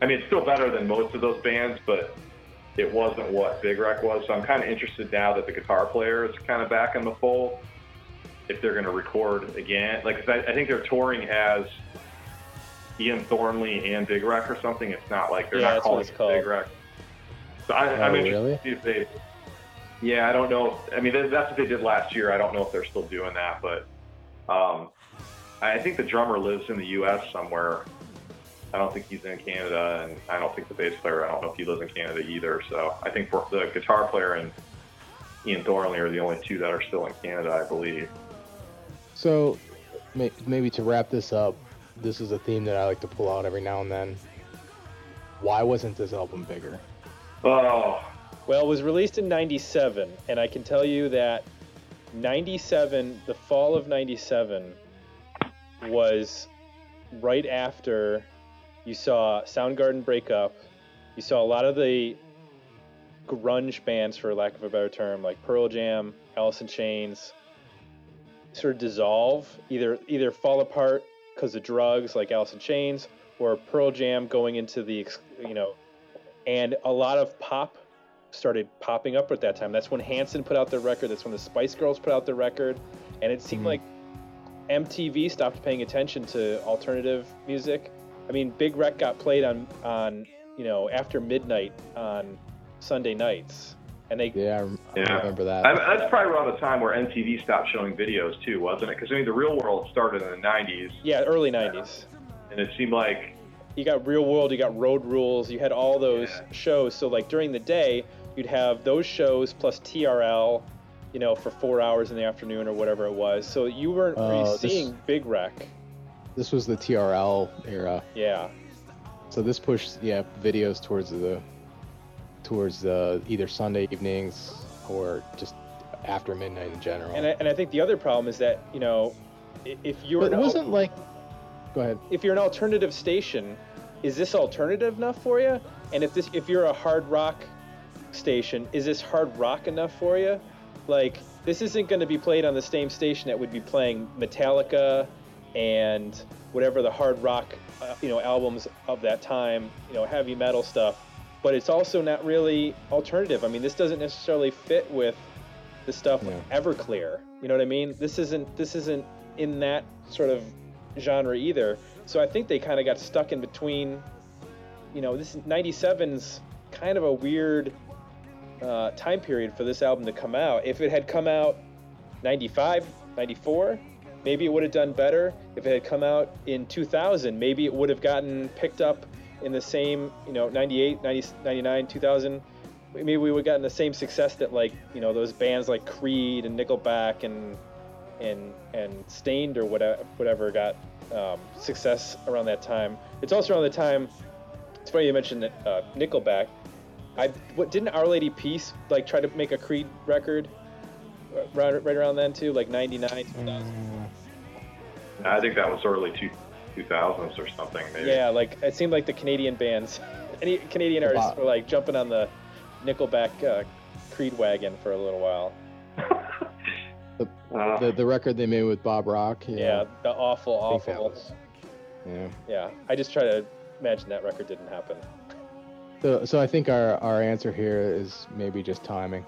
I 0.00 0.06
mean, 0.06 0.18
it's 0.18 0.26
still 0.26 0.44
better 0.44 0.70
than 0.70 0.86
most 0.86 1.14
of 1.14 1.20
those 1.20 1.42
bands, 1.42 1.80
but 1.86 2.16
it 2.76 2.92
wasn't 2.92 3.30
what 3.32 3.60
Big 3.60 3.78
Wreck 3.78 4.02
was. 4.02 4.24
So 4.26 4.34
I'm 4.34 4.44
kind 4.44 4.62
of 4.62 4.68
interested 4.68 5.10
now 5.10 5.34
that 5.34 5.46
the 5.46 5.52
guitar 5.52 5.86
player 5.86 6.24
is 6.24 6.34
kind 6.46 6.62
of 6.62 6.68
back 6.68 6.94
in 6.94 7.04
the 7.04 7.14
fold. 7.14 7.58
If 8.48 8.62
they're 8.62 8.72
going 8.72 8.84
to 8.84 8.92
record 8.92 9.56
again, 9.56 10.00
like 10.04 10.26
I, 10.28 10.40
I 10.40 10.54
think 10.54 10.68
they're 10.68 10.80
touring 10.80 11.28
as 11.28 11.66
Ian 12.98 13.24
Thornley 13.24 13.92
and 13.92 14.06
Big 14.06 14.24
Wreck 14.24 14.50
or 14.50 14.58
something. 14.62 14.90
It's 14.90 15.10
not 15.10 15.30
like 15.30 15.50
they're 15.50 15.60
yeah, 15.60 15.74
not 15.74 15.82
calling 15.82 16.06
it 16.06 16.16
called. 16.16 16.32
Big 16.32 16.46
Wreck. 16.46 16.66
So 17.66 17.74
I, 17.74 17.92
am 17.92 18.14
oh, 18.14 18.16
interested 18.16 18.32
really? 18.32 18.56
to 18.56 18.62
see 18.62 18.70
if 18.70 18.82
they 18.82 19.06
yeah, 20.00 20.28
I 20.28 20.32
don't 20.32 20.50
know. 20.50 20.84
I 20.96 21.00
mean, 21.00 21.12
that's 21.12 21.50
what 21.50 21.56
they 21.56 21.66
did 21.66 21.80
last 21.80 22.14
year. 22.14 22.32
I 22.32 22.38
don't 22.38 22.54
know 22.54 22.62
if 22.62 22.72
they're 22.72 22.86
still 22.86 23.08
doing 23.08 23.34
that, 23.34 23.60
but 23.62 24.52
um, 24.52 24.90
I 25.60 25.78
think 25.78 25.96
the 25.96 26.04
drummer 26.04 26.38
lives 26.38 26.64
in 26.68 26.78
the 26.78 26.86
U.S. 26.86 27.20
somewhere. 27.32 27.86
I 28.72 28.78
don't 28.78 28.92
think 28.92 29.06
he's 29.08 29.24
in 29.24 29.38
Canada, 29.44 30.04
and 30.04 30.20
I 30.28 30.38
don't 30.38 30.54
think 30.54 30.68
the 30.68 30.74
bass 30.74 30.92
player. 31.02 31.24
I 31.24 31.32
don't 31.32 31.42
know 31.42 31.50
if 31.50 31.56
he 31.56 31.64
lives 31.64 31.80
in 31.82 31.88
Canada 31.88 32.20
either. 32.20 32.60
So 32.68 32.94
I 33.02 33.10
think 33.10 33.30
for 33.30 33.46
the 33.50 33.70
guitar 33.74 34.08
player 34.08 34.34
and 34.34 34.52
Ian 35.46 35.64
Thornley 35.64 35.98
are 35.98 36.10
the 36.10 36.20
only 36.20 36.38
two 36.46 36.58
that 36.58 36.70
are 36.70 36.82
still 36.88 37.06
in 37.06 37.14
Canada, 37.24 37.50
I 37.50 37.66
believe. 37.66 38.08
So 39.14 39.58
maybe 40.14 40.70
to 40.70 40.82
wrap 40.82 41.10
this 41.10 41.32
up, 41.32 41.56
this 41.96 42.20
is 42.20 42.30
a 42.30 42.38
theme 42.38 42.64
that 42.66 42.76
I 42.76 42.84
like 42.84 43.00
to 43.00 43.08
pull 43.08 43.30
out 43.30 43.46
every 43.46 43.62
now 43.62 43.80
and 43.80 43.90
then. 43.90 44.16
Why 45.40 45.62
wasn't 45.62 45.96
this 45.96 46.12
album 46.12 46.44
bigger? 46.44 46.78
Oh, 47.44 48.00
well, 48.48 48.64
it 48.64 48.66
was 48.66 48.82
released 48.82 49.18
in 49.18 49.28
97, 49.28 50.10
and 50.26 50.40
I 50.40 50.46
can 50.46 50.64
tell 50.64 50.82
you 50.82 51.10
that 51.10 51.44
97, 52.14 53.20
the 53.26 53.34
fall 53.34 53.76
of 53.76 53.88
97, 53.88 54.72
was 55.88 56.48
right 57.20 57.44
after 57.44 58.24
you 58.86 58.94
saw 58.94 59.42
Soundgarden 59.42 60.02
break 60.02 60.30
up. 60.30 60.56
You 61.14 61.20
saw 61.20 61.42
a 61.42 61.44
lot 61.44 61.66
of 61.66 61.76
the 61.76 62.16
grunge 63.26 63.84
bands, 63.84 64.16
for 64.16 64.34
lack 64.34 64.54
of 64.54 64.62
a 64.62 64.70
better 64.70 64.88
term, 64.88 65.22
like 65.22 65.40
Pearl 65.44 65.68
Jam, 65.68 66.14
Alice 66.34 66.62
in 66.62 66.66
Chains, 66.66 67.34
sort 68.54 68.76
of 68.76 68.80
dissolve, 68.80 69.46
either 69.68 69.98
either 70.08 70.30
fall 70.30 70.62
apart 70.62 71.04
because 71.34 71.54
of 71.54 71.62
drugs, 71.62 72.16
like 72.16 72.32
Alice 72.32 72.54
in 72.54 72.58
Chains, 72.58 73.08
or 73.38 73.56
Pearl 73.56 73.90
Jam 73.90 74.26
going 74.26 74.56
into 74.56 74.82
the, 74.82 75.06
you 75.38 75.52
know, 75.52 75.74
and 76.46 76.76
a 76.86 76.90
lot 76.90 77.18
of 77.18 77.38
pop 77.38 77.76
started 78.30 78.68
popping 78.80 79.16
up 79.16 79.30
at 79.32 79.40
that 79.40 79.56
time. 79.56 79.72
That's 79.72 79.90
when 79.90 80.00
Hanson 80.00 80.44
put 80.44 80.56
out 80.56 80.70
their 80.70 80.80
record. 80.80 81.10
That's 81.10 81.24
when 81.24 81.32
the 81.32 81.38
Spice 81.38 81.74
Girls 81.74 81.98
put 81.98 82.12
out 82.12 82.26
their 82.26 82.34
record, 82.34 82.78
and 83.22 83.32
it 83.32 83.42
seemed 83.42 83.60
mm-hmm. 83.64 83.66
like 83.68 83.80
MTV 84.70 85.30
stopped 85.30 85.62
paying 85.62 85.82
attention 85.82 86.24
to 86.26 86.62
alternative 86.64 87.26
music. 87.46 87.90
I 88.28 88.32
mean, 88.32 88.50
Big 88.50 88.76
Wreck 88.76 88.98
got 88.98 89.18
played 89.18 89.44
on 89.44 89.66
on 89.82 90.26
you 90.56 90.64
know 90.64 90.90
after 90.90 91.20
midnight 91.20 91.72
on 91.96 92.38
Sunday 92.80 93.14
nights, 93.14 93.76
and 94.10 94.20
they 94.20 94.32
Yeah, 94.34 94.58
I 94.58 94.60
rem- 94.60 94.78
I 94.94 95.00
Yeah. 95.00 95.18
remember 95.18 95.44
that. 95.44 95.66
I, 95.66 95.96
that's 95.96 96.08
probably 96.10 96.32
around 96.32 96.52
the 96.52 96.58
time 96.58 96.80
where 96.80 96.94
MTV 96.94 97.42
stopped 97.42 97.68
showing 97.72 97.96
videos 97.96 98.34
too, 98.44 98.60
wasn't 98.60 98.90
it? 98.90 98.96
Because 98.96 99.10
I 99.10 99.14
mean, 99.16 99.24
the 99.24 99.32
Real 99.32 99.56
World 99.56 99.88
started 99.90 100.22
in 100.22 100.30
the 100.30 100.36
'90s, 100.46 100.90
yeah 101.02 101.22
early 101.22 101.50
'90s. 101.50 102.04
and 102.50 102.60
it 102.60 102.70
seemed 102.76 102.92
like 102.92 103.34
You 103.76 103.84
got 103.84 104.06
Real 104.08 104.24
World, 104.24 104.50
you 104.50 104.58
got 104.58 104.76
Road 104.76 105.04
Rules, 105.04 105.50
you 105.50 105.60
had 105.60 105.70
all 105.70 106.00
those 106.00 106.28
Yeah. 106.28 106.52
shows. 106.52 106.94
So 106.94 107.06
like 107.08 107.28
during 107.28 107.52
the 107.52 107.60
day, 107.60 108.04
you'd 108.38 108.46
have 108.46 108.84
those 108.84 109.04
shows 109.04 109.52
plus 109.52 109.80
TRL, 109.80 110.62
you 111.12 111.18
know, 111.20 111.34
for 111.34 111.50
four 111.50 111.80
hours 111.80 112.10
in 112.12 112.16
the 112.16 112.22
afternoon 112.24 112.68
or 112.68 112.72
whatever 112.72 113.04
it 113.06 113.12
was. 113.12 113.44
So 113.46 113.66
you 113.66 113.90
weren't 113.90 114.16
uh, 114.16 114.22
really 114.22 114.42
Oh, 114.44 114.56
this- 114.56 114.72
seeing 114.72 114.96
Big 115.06 115.26
Wreck. 115.26 115.52
This 116.36 116.52
was 116.52 116.66
the 116.66 116.76
TRL 116.76 117.50
era, 117.66 118.00
Yeah. 118.14 118.46
so 119.28 119.42
this 119.42 119.58
pushed 119.58 120.00
yeah 120.00 120.22
videos 120.40 120.80
towards 120.80 121.10
the 121.10 121.40
towards 122.44 122.80
the 122.80 123.20
either 123.28 123.48
Sunday 123.48 123.88
evenings 123.90 124.52
or 124.88 125.20
just 125.36 125.56
after 126.04 126.36
midnight 126.36 126.72
in 126.72 126.80
general. 126.80 127.12
And 127.16 127.26
I, 127.26 127.30
and 127.40 127.48
I 127.48 127.52
think 127.54 127.72
the 127.72 127.80
other 127.80 127.96
problem 127.96 128.28
is 128.28 128.38
that 128.38 128.60
you 128.72 128.78
know, 128.78 129.16
if 129.64 129.96
you're 130.04 130.20
but 130.20 130.32
it 130.32 130.38
wasn't 130.38 130.68
like. 130.70 130.92
Go 131.74 131.80
ahead. 131.82 131.98
if 132.12 132.22
you're 132.22 132.32
an 132.32 132.38
alternative 132.38 132.94
station, 132.94 133.56
is 134.04 134.16
this 134.16 134.34
alternative 134.36 134.96
enough 134.96 135.20
for 135.22 135.40
you? 135.40 135.60
And 135.92 136.04
if 136.04 136.14
this 136.14 136.30
if 136.32 136.48
you're 136.48 136.64
a 136.66 136.72
hard 136.72 137.04
rock 137.08 137.42
station, 138.12 138.68
is 138.72 138.84
this 138.84 139.00
hard 139.00 139.36
rock 139.38 139.66
enough 139.66 139.96
for 139.98 140.18
you? 140.18 140.40
Like 140.86 141.18
this 141.44 141.62
isn't 141.62 141.88
going 141.88 142.00
to 142.00 142.06
be 142.06 142.18
played 142.18 142.44
on 142.44 142.54
the 142.54 142.62
same 142.62 142.90
station 142.90 143.28
that 143.28 143.38
would 143.38 143.52
be 143.52 143.60
playing 143.60 144.08
Metallica 144.18 145.06
and 145.54 146.20
whatever 146.52 146.82
the 146.82 146.90
hard 146.90 147.22
rock 147.22 147.54
uh, 147.82 147.94
you 148.02 148.08
know 148.08 148.20
albums 148.20 148.66
of 148.86 149.00
that 149.02 149.22
time, 149.22 149.70
you 149.88 149.94
know, 149.94 150.04
heavy 150.04 150.34
metal 150.34 150.62
stuff. 150.62 151.04
But 151.42 151.54
it's 151.54 151.68
also 151.68 152.02
not 152.02 152.24
really 152.24 152.74
alternative. 152.90 153.44
I 153.44 153.48
mean, 153.48 153.62
this 153.62 153.74
doesn't 153.74 154.00
necessarily 154.00 154.50
fit 154.50 154.90
with 154.90 155.16
the 155.86 155.92
stuff 155.92 156.22
Yeah. 156.24 156.60
Everclear. 156.60 157.20
You 157.40 157.48
know 157.48 157.54
what 157.54 157.62
I 157.62 157.66
mean? 157.66 157.94
This 157.98 158.18
isn't 158.18 158.56
this 158.56 158.74
isn't 158.74 159.04
in 159.36 159.60
that 159.60 159.84
sort 160.10 160.30
of 160.30 160.42
genre 160.98 161.36
either. 161.36 161.78
So 162.06 162.20
I 162.20 162.26
think 162.26 162.48
they 162.48 162.58
kind 162.58 162.80
of 162.80 162.86
got 162.86 162.98
stuck 162.98 163.32
in 163.32 163.40
between. 163.40 164.02
You 164.94 165.02
know, 165.02 165.16
this 165.16 165.36
97's 165.36 166.40
kind 166.70 166.96
of 166.96 167.04
a 167.04 167.12
weird 167.12 167.72
uh, 168.62 168.90
time 168.92 169.20
period 169.20 169.56
for 169.56 169.64
this 169.64 169.82
album 169.82 170.04
to 170.06 170.12
come 170.12 170.34
out. 170.34 170.66
If 170.66 170.80
it 170.80 170.90
had 170.90 171.06
come 171.06 171.28
out 171.28 171.56
95, 172.22 172.86
94, 173.16 173.78
maybe 174.24 174.44
it 174.44 174.52
would 174.52 174.62
have 174.62 174.72
done 174.72 174.92
better. 174.92 175.32
If 175.56 175.66
it 175.66 175.72
had 175.72 175.84
come 175.84 176.02
out 176.02 176.36
in 176.46 176.66
2000, 176.66 177.38
maybe 177.38 177.64
it 177.64 177.72
would 177.72 177.88
have 177.88 178.00
gotten 178.00 178.48
picked 178.50 178.80
up 178.80 179.06
in 179.42 179.52
the 179.52 179.60
same, 179.60 180.10
you 180.26 180.32
know, 180.32 180.48
98, 180.48 181.02
90, 181.02 181.28
99, 181.44 181.86
2000. 181.86 182.42
Maybe 182.94 183.16
we 183.16 183.30
would 183.30 183.40
have 183.40 183.44
gotten 183.44 183.62
the 183.62 183.70
same 183.70 183.92
success 183.92 184.34
that 184.36 184.52
like, 184.52 184.72
you 184.94 185.00
know, 185.00 185.12
those 185.12 185.32
bands 185.32 185.68
like 185.68 185.86
Creed 185.86 186.46
and 186.46 186.58
Nickelback 186.58 187.22
and 187.22 187.56
and 188.20 188.52
and 188.74 189.04
Staind 189.06 189.56
or 189.56 189.64
whatever 189.64 190.04
whatever 190.16 190.50
got 190.50 190.74
um, 191.14 191.38
success 191.58 192.16
around 192.26 192.46
that 192.46 192.62
time. 192.62 192.98
It's 193.22 193.32
also 193.32 193.54
around 193.54 193.62
the 193.62 193.70
time. 193.70 194.08
It's 194.80 194.90
funny 194.90 195.06
you 195.06 195.12
mentioned 195.12 195.44
uh, 195.44 195.82
Nickelback. 195.96 196.48
I 197.18 197.28
what 197.56 197.70
didn't 197.70 197.88
Our 197.88 198.06
Lady 198.06 198.30
Peace 198.30 198.72
like 198.88 199.06
try 199.06 199.20
to 199.20 199.28
make 199.36 199.52
a 199.52 199.58
Creed 199.58 199.86
record 200.06 200.48
uh, 201.36 201.40
right, 201.52 201.82
right 201.84 201.96
around 201.96 202.16
then 202.16 202.32
too, 202.32 202.52
like 202.52 202.68
'99, 202.70 203.08
2000. 203.10 203.46
Mm, 203.46 205.26
I 205.26 205.40
think 205.40 205.56
that 205.56 205.68
was 205.70 205.84
early 205.84 206.12
two, 206.18 206.30
2000s 206.82 207.38
or 207.38 207.48
something. 207.48 207.84
Maybe. 207.92 208.08
Yeah, 208.08 208.28
like 208.28 208.56
it 208.62 208.74
seemed 208.74 208.92
like 208.92 209.04
the 209.04 209.12
Canadian 209.12 209.56
bands, 209.56 209.98
any 210.42 210.58
Canadian 210.58 211.02
artists 211.04 211.30
Wow. 211.30 211.34
were 211.38 211.44
like 211.44 211.66
jumping 211.66 211.96
on 211.96 212.08
the 212.08 212.28
Nickelback 212.84 213.42
uh, 213.44 213.64
Creed 214.12 214.38
wagon 214.38 214.76
for 214.82 214.92
a 214.92 214.96
little 214.98 215.20
while. 215.20 215.52
Uh, 217.52 217.78
the 217.80 217.90
the 217.92 218.04
record 218.06 218.36
they 218.36 218.44
made 218.46 218.62
with 218.62 218.80
Bob 218.82 219.06
Rock. 219.06 219.42
Yeah, 219.48 219.56
Yeah. 219.56 219.84
the 220.04 220.10
awful, 220.10 220.54
I 220.54 220.58
awful. 220.74 221.08
was- 221.08 221.32
yeah. 222.06 222.28
Yeah, 222.46 222.70
I 222.88 222.94
just 222.94 223.10
try 223.12 223.22
to 223.24 223.44
imagine 223.80 224.08
that 224.10 224.22
record 224.22 224.46
didn't 224.46 224.68
happen. 224.68 224.96
So, 226.02 226.24
so 226.24 226.40
I 226.40 226.46
think 226.46 226.68
our, 226.68 226.96
our 226.98 227.22
answer 227.22 227.52
here 227.52 227.80
is 227.80 228.26
maybe 228.36 228.62
just 228.62 228.84
timing. 228.84 229.24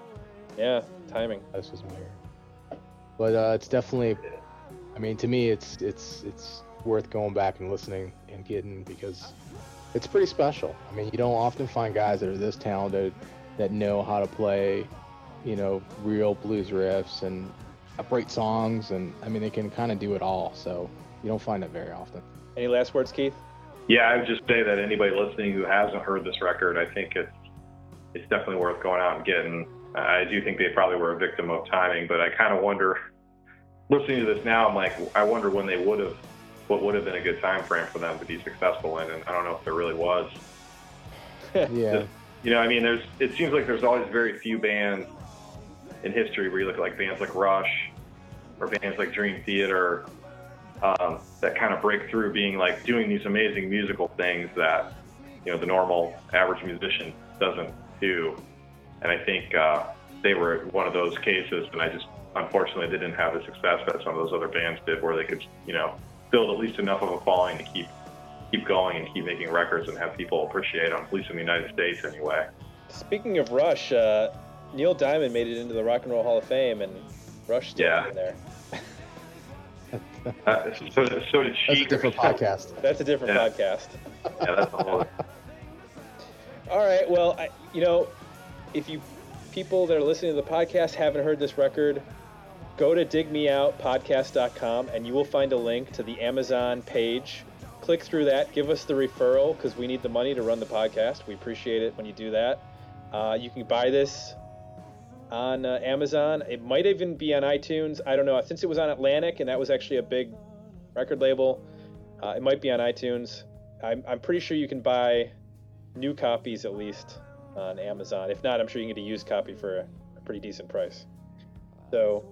Yeah, 0.57 0.81
timing. 1.09 1.41
This 1.53 1.71
was 1.71 1.83
weird. 1.83 2.79
But 3.17 3.35
uh, 3.35 3.51
it's 3.55 3.67
definitely, 3.67 4.17
I 4.95 4.99
mean, 4.99 5.17
to 5.17 5.27
me, 5.27 5.49
it's 5.49 5.77
it's 5.81 6.23
it's 6.23 6.63
worth 6.85 7.09
going 7.09 7.33
back 7.33 7.59
and 7.59 7.69
listening 7.69 8.11
and 8.29 8.45
getting 8.45 8.83
because 8.83 9.33
it's 9.93 10.07
pretty 10.07 10.25
special. 10.25 10.75
I 10.91 10.95
mean, 10.95 11.05
you 11.07 11.17
don't 11.17 11.33
often 11.33 11.67
find 11.67 11.93
guys 11.93 12.21
that 12.21 12.29
are 12.29 12.37
this 12.37 12.55
talented 12.55 13.13
that 13.57 13.71
know 13.71 14.01
how 14.01 14.19
to 14.19 14.27
play, 14.27 14.87
you 15.45 15.55
know, 15.55 15.81
real 16.03 16.35
blues 16.35 16.69
riffs 16.69 17.21
and 17.21 17.51
upright 17.99 18.31
songs, 18.31 18.91
and 18.91 19.13
I 19.21 19.29
mean, 19.29 19.41
they 19.41 19.49
can 19.49 19.69
kind 19.69 19.91
of 19.91 19.99
do 19.99 20.15
it 20.15 20.21
all. 20.21 20.53
So 20.55 20.89
you 21.21 21.29
don't 21.29 21.41
find 21.41 21.63
it 21.63 21.69
very 21.71 21.91
often. 21.91 22.21
Any 22.55 22.67
last 22.67 22.93
words, 22.93 23.11
Keith? 23.11 23.35
Yeah, 23.91 24.03
I 24.03 24.15
would 24.15 24.25
just 24.25 24.39
say 24.47 24.63
that 24.63 24.79
anybody 24.79 25.13
listening 25.13 25.51
who 25.51 25.65
hasn't 25.65 26.01
heard 26.01 26.23
this 26.23 26.41
record, 26.41 26.77
I 26.77 26.85
think 26.93 27.11
it's 27.17 27.29
it's 28.13 28.23
definitely 28.29 28.55
worth 28.55 28.81
going 28.81 29.01
out 29.01 29.17
and 29.17 29.25
getting. 29.25 29.67
I 29.93 30.23
do 30.23 30.41
think 30.41 30.59
they 30.59 30.69
probably 30.69 30.95
were 30.95 31.11
a 31.11 31.17
victim 31.17 31.49
of 31.49 31.67
timing, 31.67 32.07
but 32.07 32.21
I 32.21 32.29
kind 32.29 32.53
of 32.53 32.63
wonder, 32.63 32.97
listening 33.89 34.25
to 34.25 34.33
this 34.33 34.45
now, 34.45 34.69
I'm 34.69 34.75
like, 34.75 34.93
I 35.13 35.23
wonder 35.23 35.49
when 35.49 35.65
they 35.65 35.75
would 35.75 35.99
have, 35.99 36.15
what 36.67 36.81
would 36.81 36.95
have 36.95 37.03
been 37.03 37.15
a 37.15 37.21
good 37.21 37.41
time 37.41 37.65
frame 37.65 37.85
for 37.87 37.99
them 37.99 38.17
to 38.19 38.23
be 38.23 38.41
successful 38.41 38.97
in, 38.99 39.11
and 39.11 39.25
I 39.25 39.33
don't 39.33 39.43
know 39.43 39.57
if 39.57 39.65
there 39.65 39.73
really 39.73 39.95
was. 39.95 40.31
Yeah. 41.53 42.05
You 42.43 42.51
know, 42.51 42.59
I 42.59 42.69
mean, 42.69 42.83
there's 42.83 43.03
it 43.19 43.35
seems 43.35 43.51
like 43.51 43.67
there's 43.67 43.83
always 43.83 44.07
very 44.09 44.39
few 44.39 44.57
bands 44.57 45.05
in 46.05 46.13
history 46.13 46.47
where 46.47 46.61
you 46.61 46.65
look 46.65 46.75
at 46.75 46.79
like 46.79 46.97
bands 46.97 47.19
like 47.19 47.35
Rush 47.35 47.91
or 48.61 48.67
bands 48.67 48.97
like 48.97 49.11
Dream 49.11 49.43
Theater 49.43 50.05
um, 50.83 51.19
that 51.41 51.57
kind 51.57 51.73
of 51.73 51.81
break 51.81 52.09
through 52.09 52.33
being 52.33 52.57
like 52.57 52.85
doing 52.85 53.09
these 53.09 53.25
amazing 53.25 53.69
musical 53.69 54.07
things 54.17 54.49
that 54.55 54.93
you 55.45 55.51
know 55.51 55.57
the 55.57 55.65
normal 55.65 56.15
average 56.33 56.63
musician 56.63 57.13
doesn't 57.39 57.73
do. 57.99 58.37
And 59.01 59.11
I 59.11 59.23
think 59.23 59.53
uh, 59.55 59.87
they 60.21 60.33
were 60.33 60.65
one 60.71 60.87
of 60.87 60.93
those 60.93 61.17
cases, 61.19 61.67
and 61.71 61.81
I 61.81 61.89
just 61.89 62.05
unfortunately 62.35 62.87
they 62.87 63.03
didn't 63.03 63.15
have 63.15 63.33
the 63.33 63.43
success 63.45 63.79
that 63.87 63.97
some 64.03 64.17
of 64.17 64.29
those 64.29 64.33
other 64.33 64.47
bands 64.47 64.79
did, 64.85 65.01
where 65.03 65.15
they 65.15 65.25
could 65.25 65.43
you 65.65 65.73
know 65.73 65.95
build 66.31 66.49
at 66.51 66.59
least 66.59 66.79
enough 66.79 67.01
of 67.01 67.09
a 67.09 67.19
following 67.25 67.57
to 67.57 67.63
keep 67.63 67.87
keep 68.51 68.65
going 68.67 68.97
and 68.97 69.13
keep 69.13 69.25
making 69.25 69.49
records 69.49 69.87
and 69.87 69.97
have 69.97 70.15
people 70.17 70.45
appreciate 70.47 70.89
them, 70.89 71.03
at 71.03 71.13
least 71.13 71.29
in 71.29 71.35
the 71.37 71.41
United 71.41 71.71
States 71.73 71.99
anyway. 72.05 72.45
Speaking 72.89 73.37
of 73.37 73.49
Rush, 73.51 73.91
uh, 73.93 74.29
Neil 74.73 74.93
Diamond 74.93 75.33
made 75.33 75.47
it 75.47 75.57
into 75.57 75.73
the 75.73 75.83
Rock 75.83 76.03
and 76.03 76.11
Roll 76.11 76.23
Hall 76.23 76.37
of 76.37 76.43
Fame, 76.45 76.81
and 76.81 76.93
Rush 77.47 77.71
still 77.71 77.85
Yeah. 77.85 78.09
in 78.09 78.15
there. 78.15 78.35
Uh, 80.45 80.73
so, 80.91 81.05
so 81.31 81.43
did 81.43 81.55
she. 81.57 81.65
That's 81.67 81.81
a 81.81 81.85
different 81.85 82.15
podcast. 82.15 82.81
That's 82.81 83.01
a 83.01 83.03
different 83.03 83.33
Yeah. 83.33 83.49
podcast. 83.49 83.87
Yeah, 84.41 84.55
that's 84.55 84.73
a 84.73 84.77
whole. 84.77 85.05
All 86.69 86.79
right. 86.79 87.09
Well, 87.09 87.35
I, 87.37 87.49
you 87.73 87.81
know, 87.81 88.07
if 88.73 88.87
you 88.89 89.01
people 89.51 89.87
that 89.87 89.97
are 89.97 90.03
listening 90.03 90.35
to 90.35 90.41
the 90.41 90.47
podcast 90.47 90.93
haven't 90.93 91.23
heard 91.23 91.39
this 91.39 91.57
record, 91.57 92.01
go 92.77 92.93
to 92.95 93.03
digmeoutpodcast.com 93.05 94.89
and 94.89 95.05
you 95.05 95.13
will 95.13 95.25
find 95.25 95.51
a 95.53 95.57
link 95.57 95.91
to 95.93 96.03
the 96.03 96.19
Amazon 96.21 96.81
page. 96.81 97.43
Click 97.81 98.03
through 98.03 98.25
that. 98.25 98.53
Give 98.53 98.69
us 98.69 98.85
the 98.85 98.93
referral 98.93 99.55
because 99.57 99.75
we 99.75 99.87
need 99.87 100.03
the 100.03 100.09
money 100.09 100.33
to 100.35 100.43
run 100.43 100.59
the 100.59 100.65
podcast. 100.65 101.25
We 101.27 101.33
appreciate 101.33 101.81
it 101.81 101.97
when 101.97 102.05
you 102.05 102.13
do 102.13 102.31
that. 102.31 102.59
Uh, 103.11 103.37
you 103.39 103.49
can 103.49 103.63
buy 103.65 103.89
this 103.89 104.33
on 105.31 105.65
uh, 105.65 105.79
Amazon. 105.81 106.43
It 106.49 106.63
might 106.63 106.85
even 106.85 107.15
be 107.15 107.33
on 107.33 107.43
iTunes. 107.43 108.01
I 108.05 108.15
don't 108.15 108.25
know. 108.25 108.39
Since 108.41 108.63
it 108.63 108.67
was 108.67 108.77
on 108.77 108.89
Atlantic 108.89 109.39
and 109.39 109.49
that 109.49 109.59
was 109.59 109.69
actually 109.69 109.97
a 109.97 110.03
big 110.03 110.33
record 110.95 111.21
label, 111.21 111.65
uh, 112.21 112.33
it 112.35 112.43
might 112.43 112.61
be 112.61 112.69
on 112.69 112.79
iTunes. 112.79 113.43
I'm, 113.83 114.03
I'm 114.07 114.19
pretty 114.19 114.41
sure 114.41 114.57
you 114.57 114.67
can 114.67 114.81
buy 114.81 115.31
new 115.95 116.13
copies 116.13 116.65
at 116.65 116.75
least 116.75 117.19
on 117.55 117.79
Amazon. 117.79 118.29
If 118.29 118.43
not, 118.43 118.59
I'm 118.59 118.67
sure 118.67 118.81
you 118.81 118.87
can 118.87 118.95
get 118.95 119.01
a 119.01 119.07
used 119.07 119.27
copy 119.27 119.53
for 119.53 119.79
a, 119.79 119.87
a 120.17 120.21
pretty 120.25 120.39
decent 120.39 120.69
price. 120.69 121.05
So, 121.89 122.23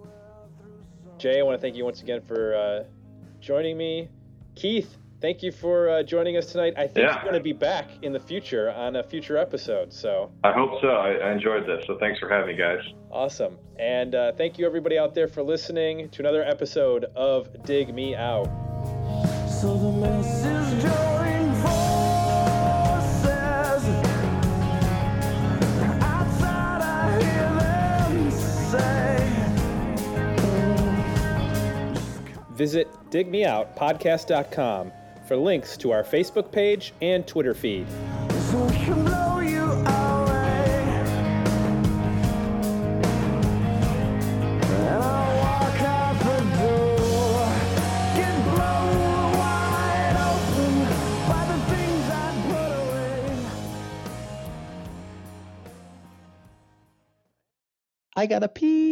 Jay, 1.18 1.40
I 1.40 1.44
want 1.44 1.58
to 1.58 1.62
thank 1.62 1.76
you 1.76 1.86
once 1.86 2.02
again 2.02 2.22
for 2.22 2.56
uh, 2.56 2.84
joining 3.42 3.78
me. 3.78 4.10
Keith, 4.56 4.98
thank 5.22 5.44
you 5.44 5.52
for 5.52 5.90
uh, 5.90 6.04
joining 6.04 6.38
us 6.38 6.52
tonight. 6.52 6.74
I 6.78 6.88
think 6.88 6.98
Yeah. 7.08 7.14
you're 7.16 7.24
going 7.24 7.34
to 7.36 7.40
be 7.40 7.54
back 7.54 7.90
in 8.02 8.14
the 8.14 8.20
future 8.20 8.72
on 8.72 8.96
a 8.96 9.04
future 9.04 9.38
episode. 9.38 9.92
So, 9.94 10.32
I 10.44 10.52
hope 10.52 10.80
so. 10.82 10.88
I, 10.90 11.12
I 11.14 11.32
enjoyed 11.32 11.66
this. 11.68 11.84
So 11.88 11.98
thanks 12.00 12.20
for 12.20 12.30
having 12.30 12.48
me, 12.56 12.62
guys. 12.62 12.80
awesome. 13.12 13.58
And 13.78 14.16
uh, 14.16 14.32
thank 14.34 14.58
you, 14.58 14.66
everybody 14.66 14.98
out 14.98 15.14
there, 15.16 15.28
for 15.28 15.42
listening 15.44 16.10
to 16.10 16.22
another 16.22 16.44
episode 16.44 17.06
of 17.16 17.50
Dig 17.64 17.94
Me 17.94 18.16
Out. 18.16 18.46
So 19.50 19.78
the 19.78 19.92
masses 19.92 20.84
join 20.84 21.54
forces. 21.62 23.30
Outside, 26.02 26.82
I 26.82 27.22
hear 27.22 27.50
them 27.60 28.32
say. 28.32 29.18
visit 32.56 32.88
digmeoutpodcast.com 33.12 34.92
for 35.30 35.38
links 35.38 35.78
to 35.78 35.92
our 35.92 36.04
Facebook 36.04 36.52
page 36.52 36.92
and 37.04 37.28
Twitter 37.28 37.54
feed. 37.54 37.86
I. 38.52 39.40
I 58.16 58.26
gotta 58.26 58.50
pee. 58.50 58.89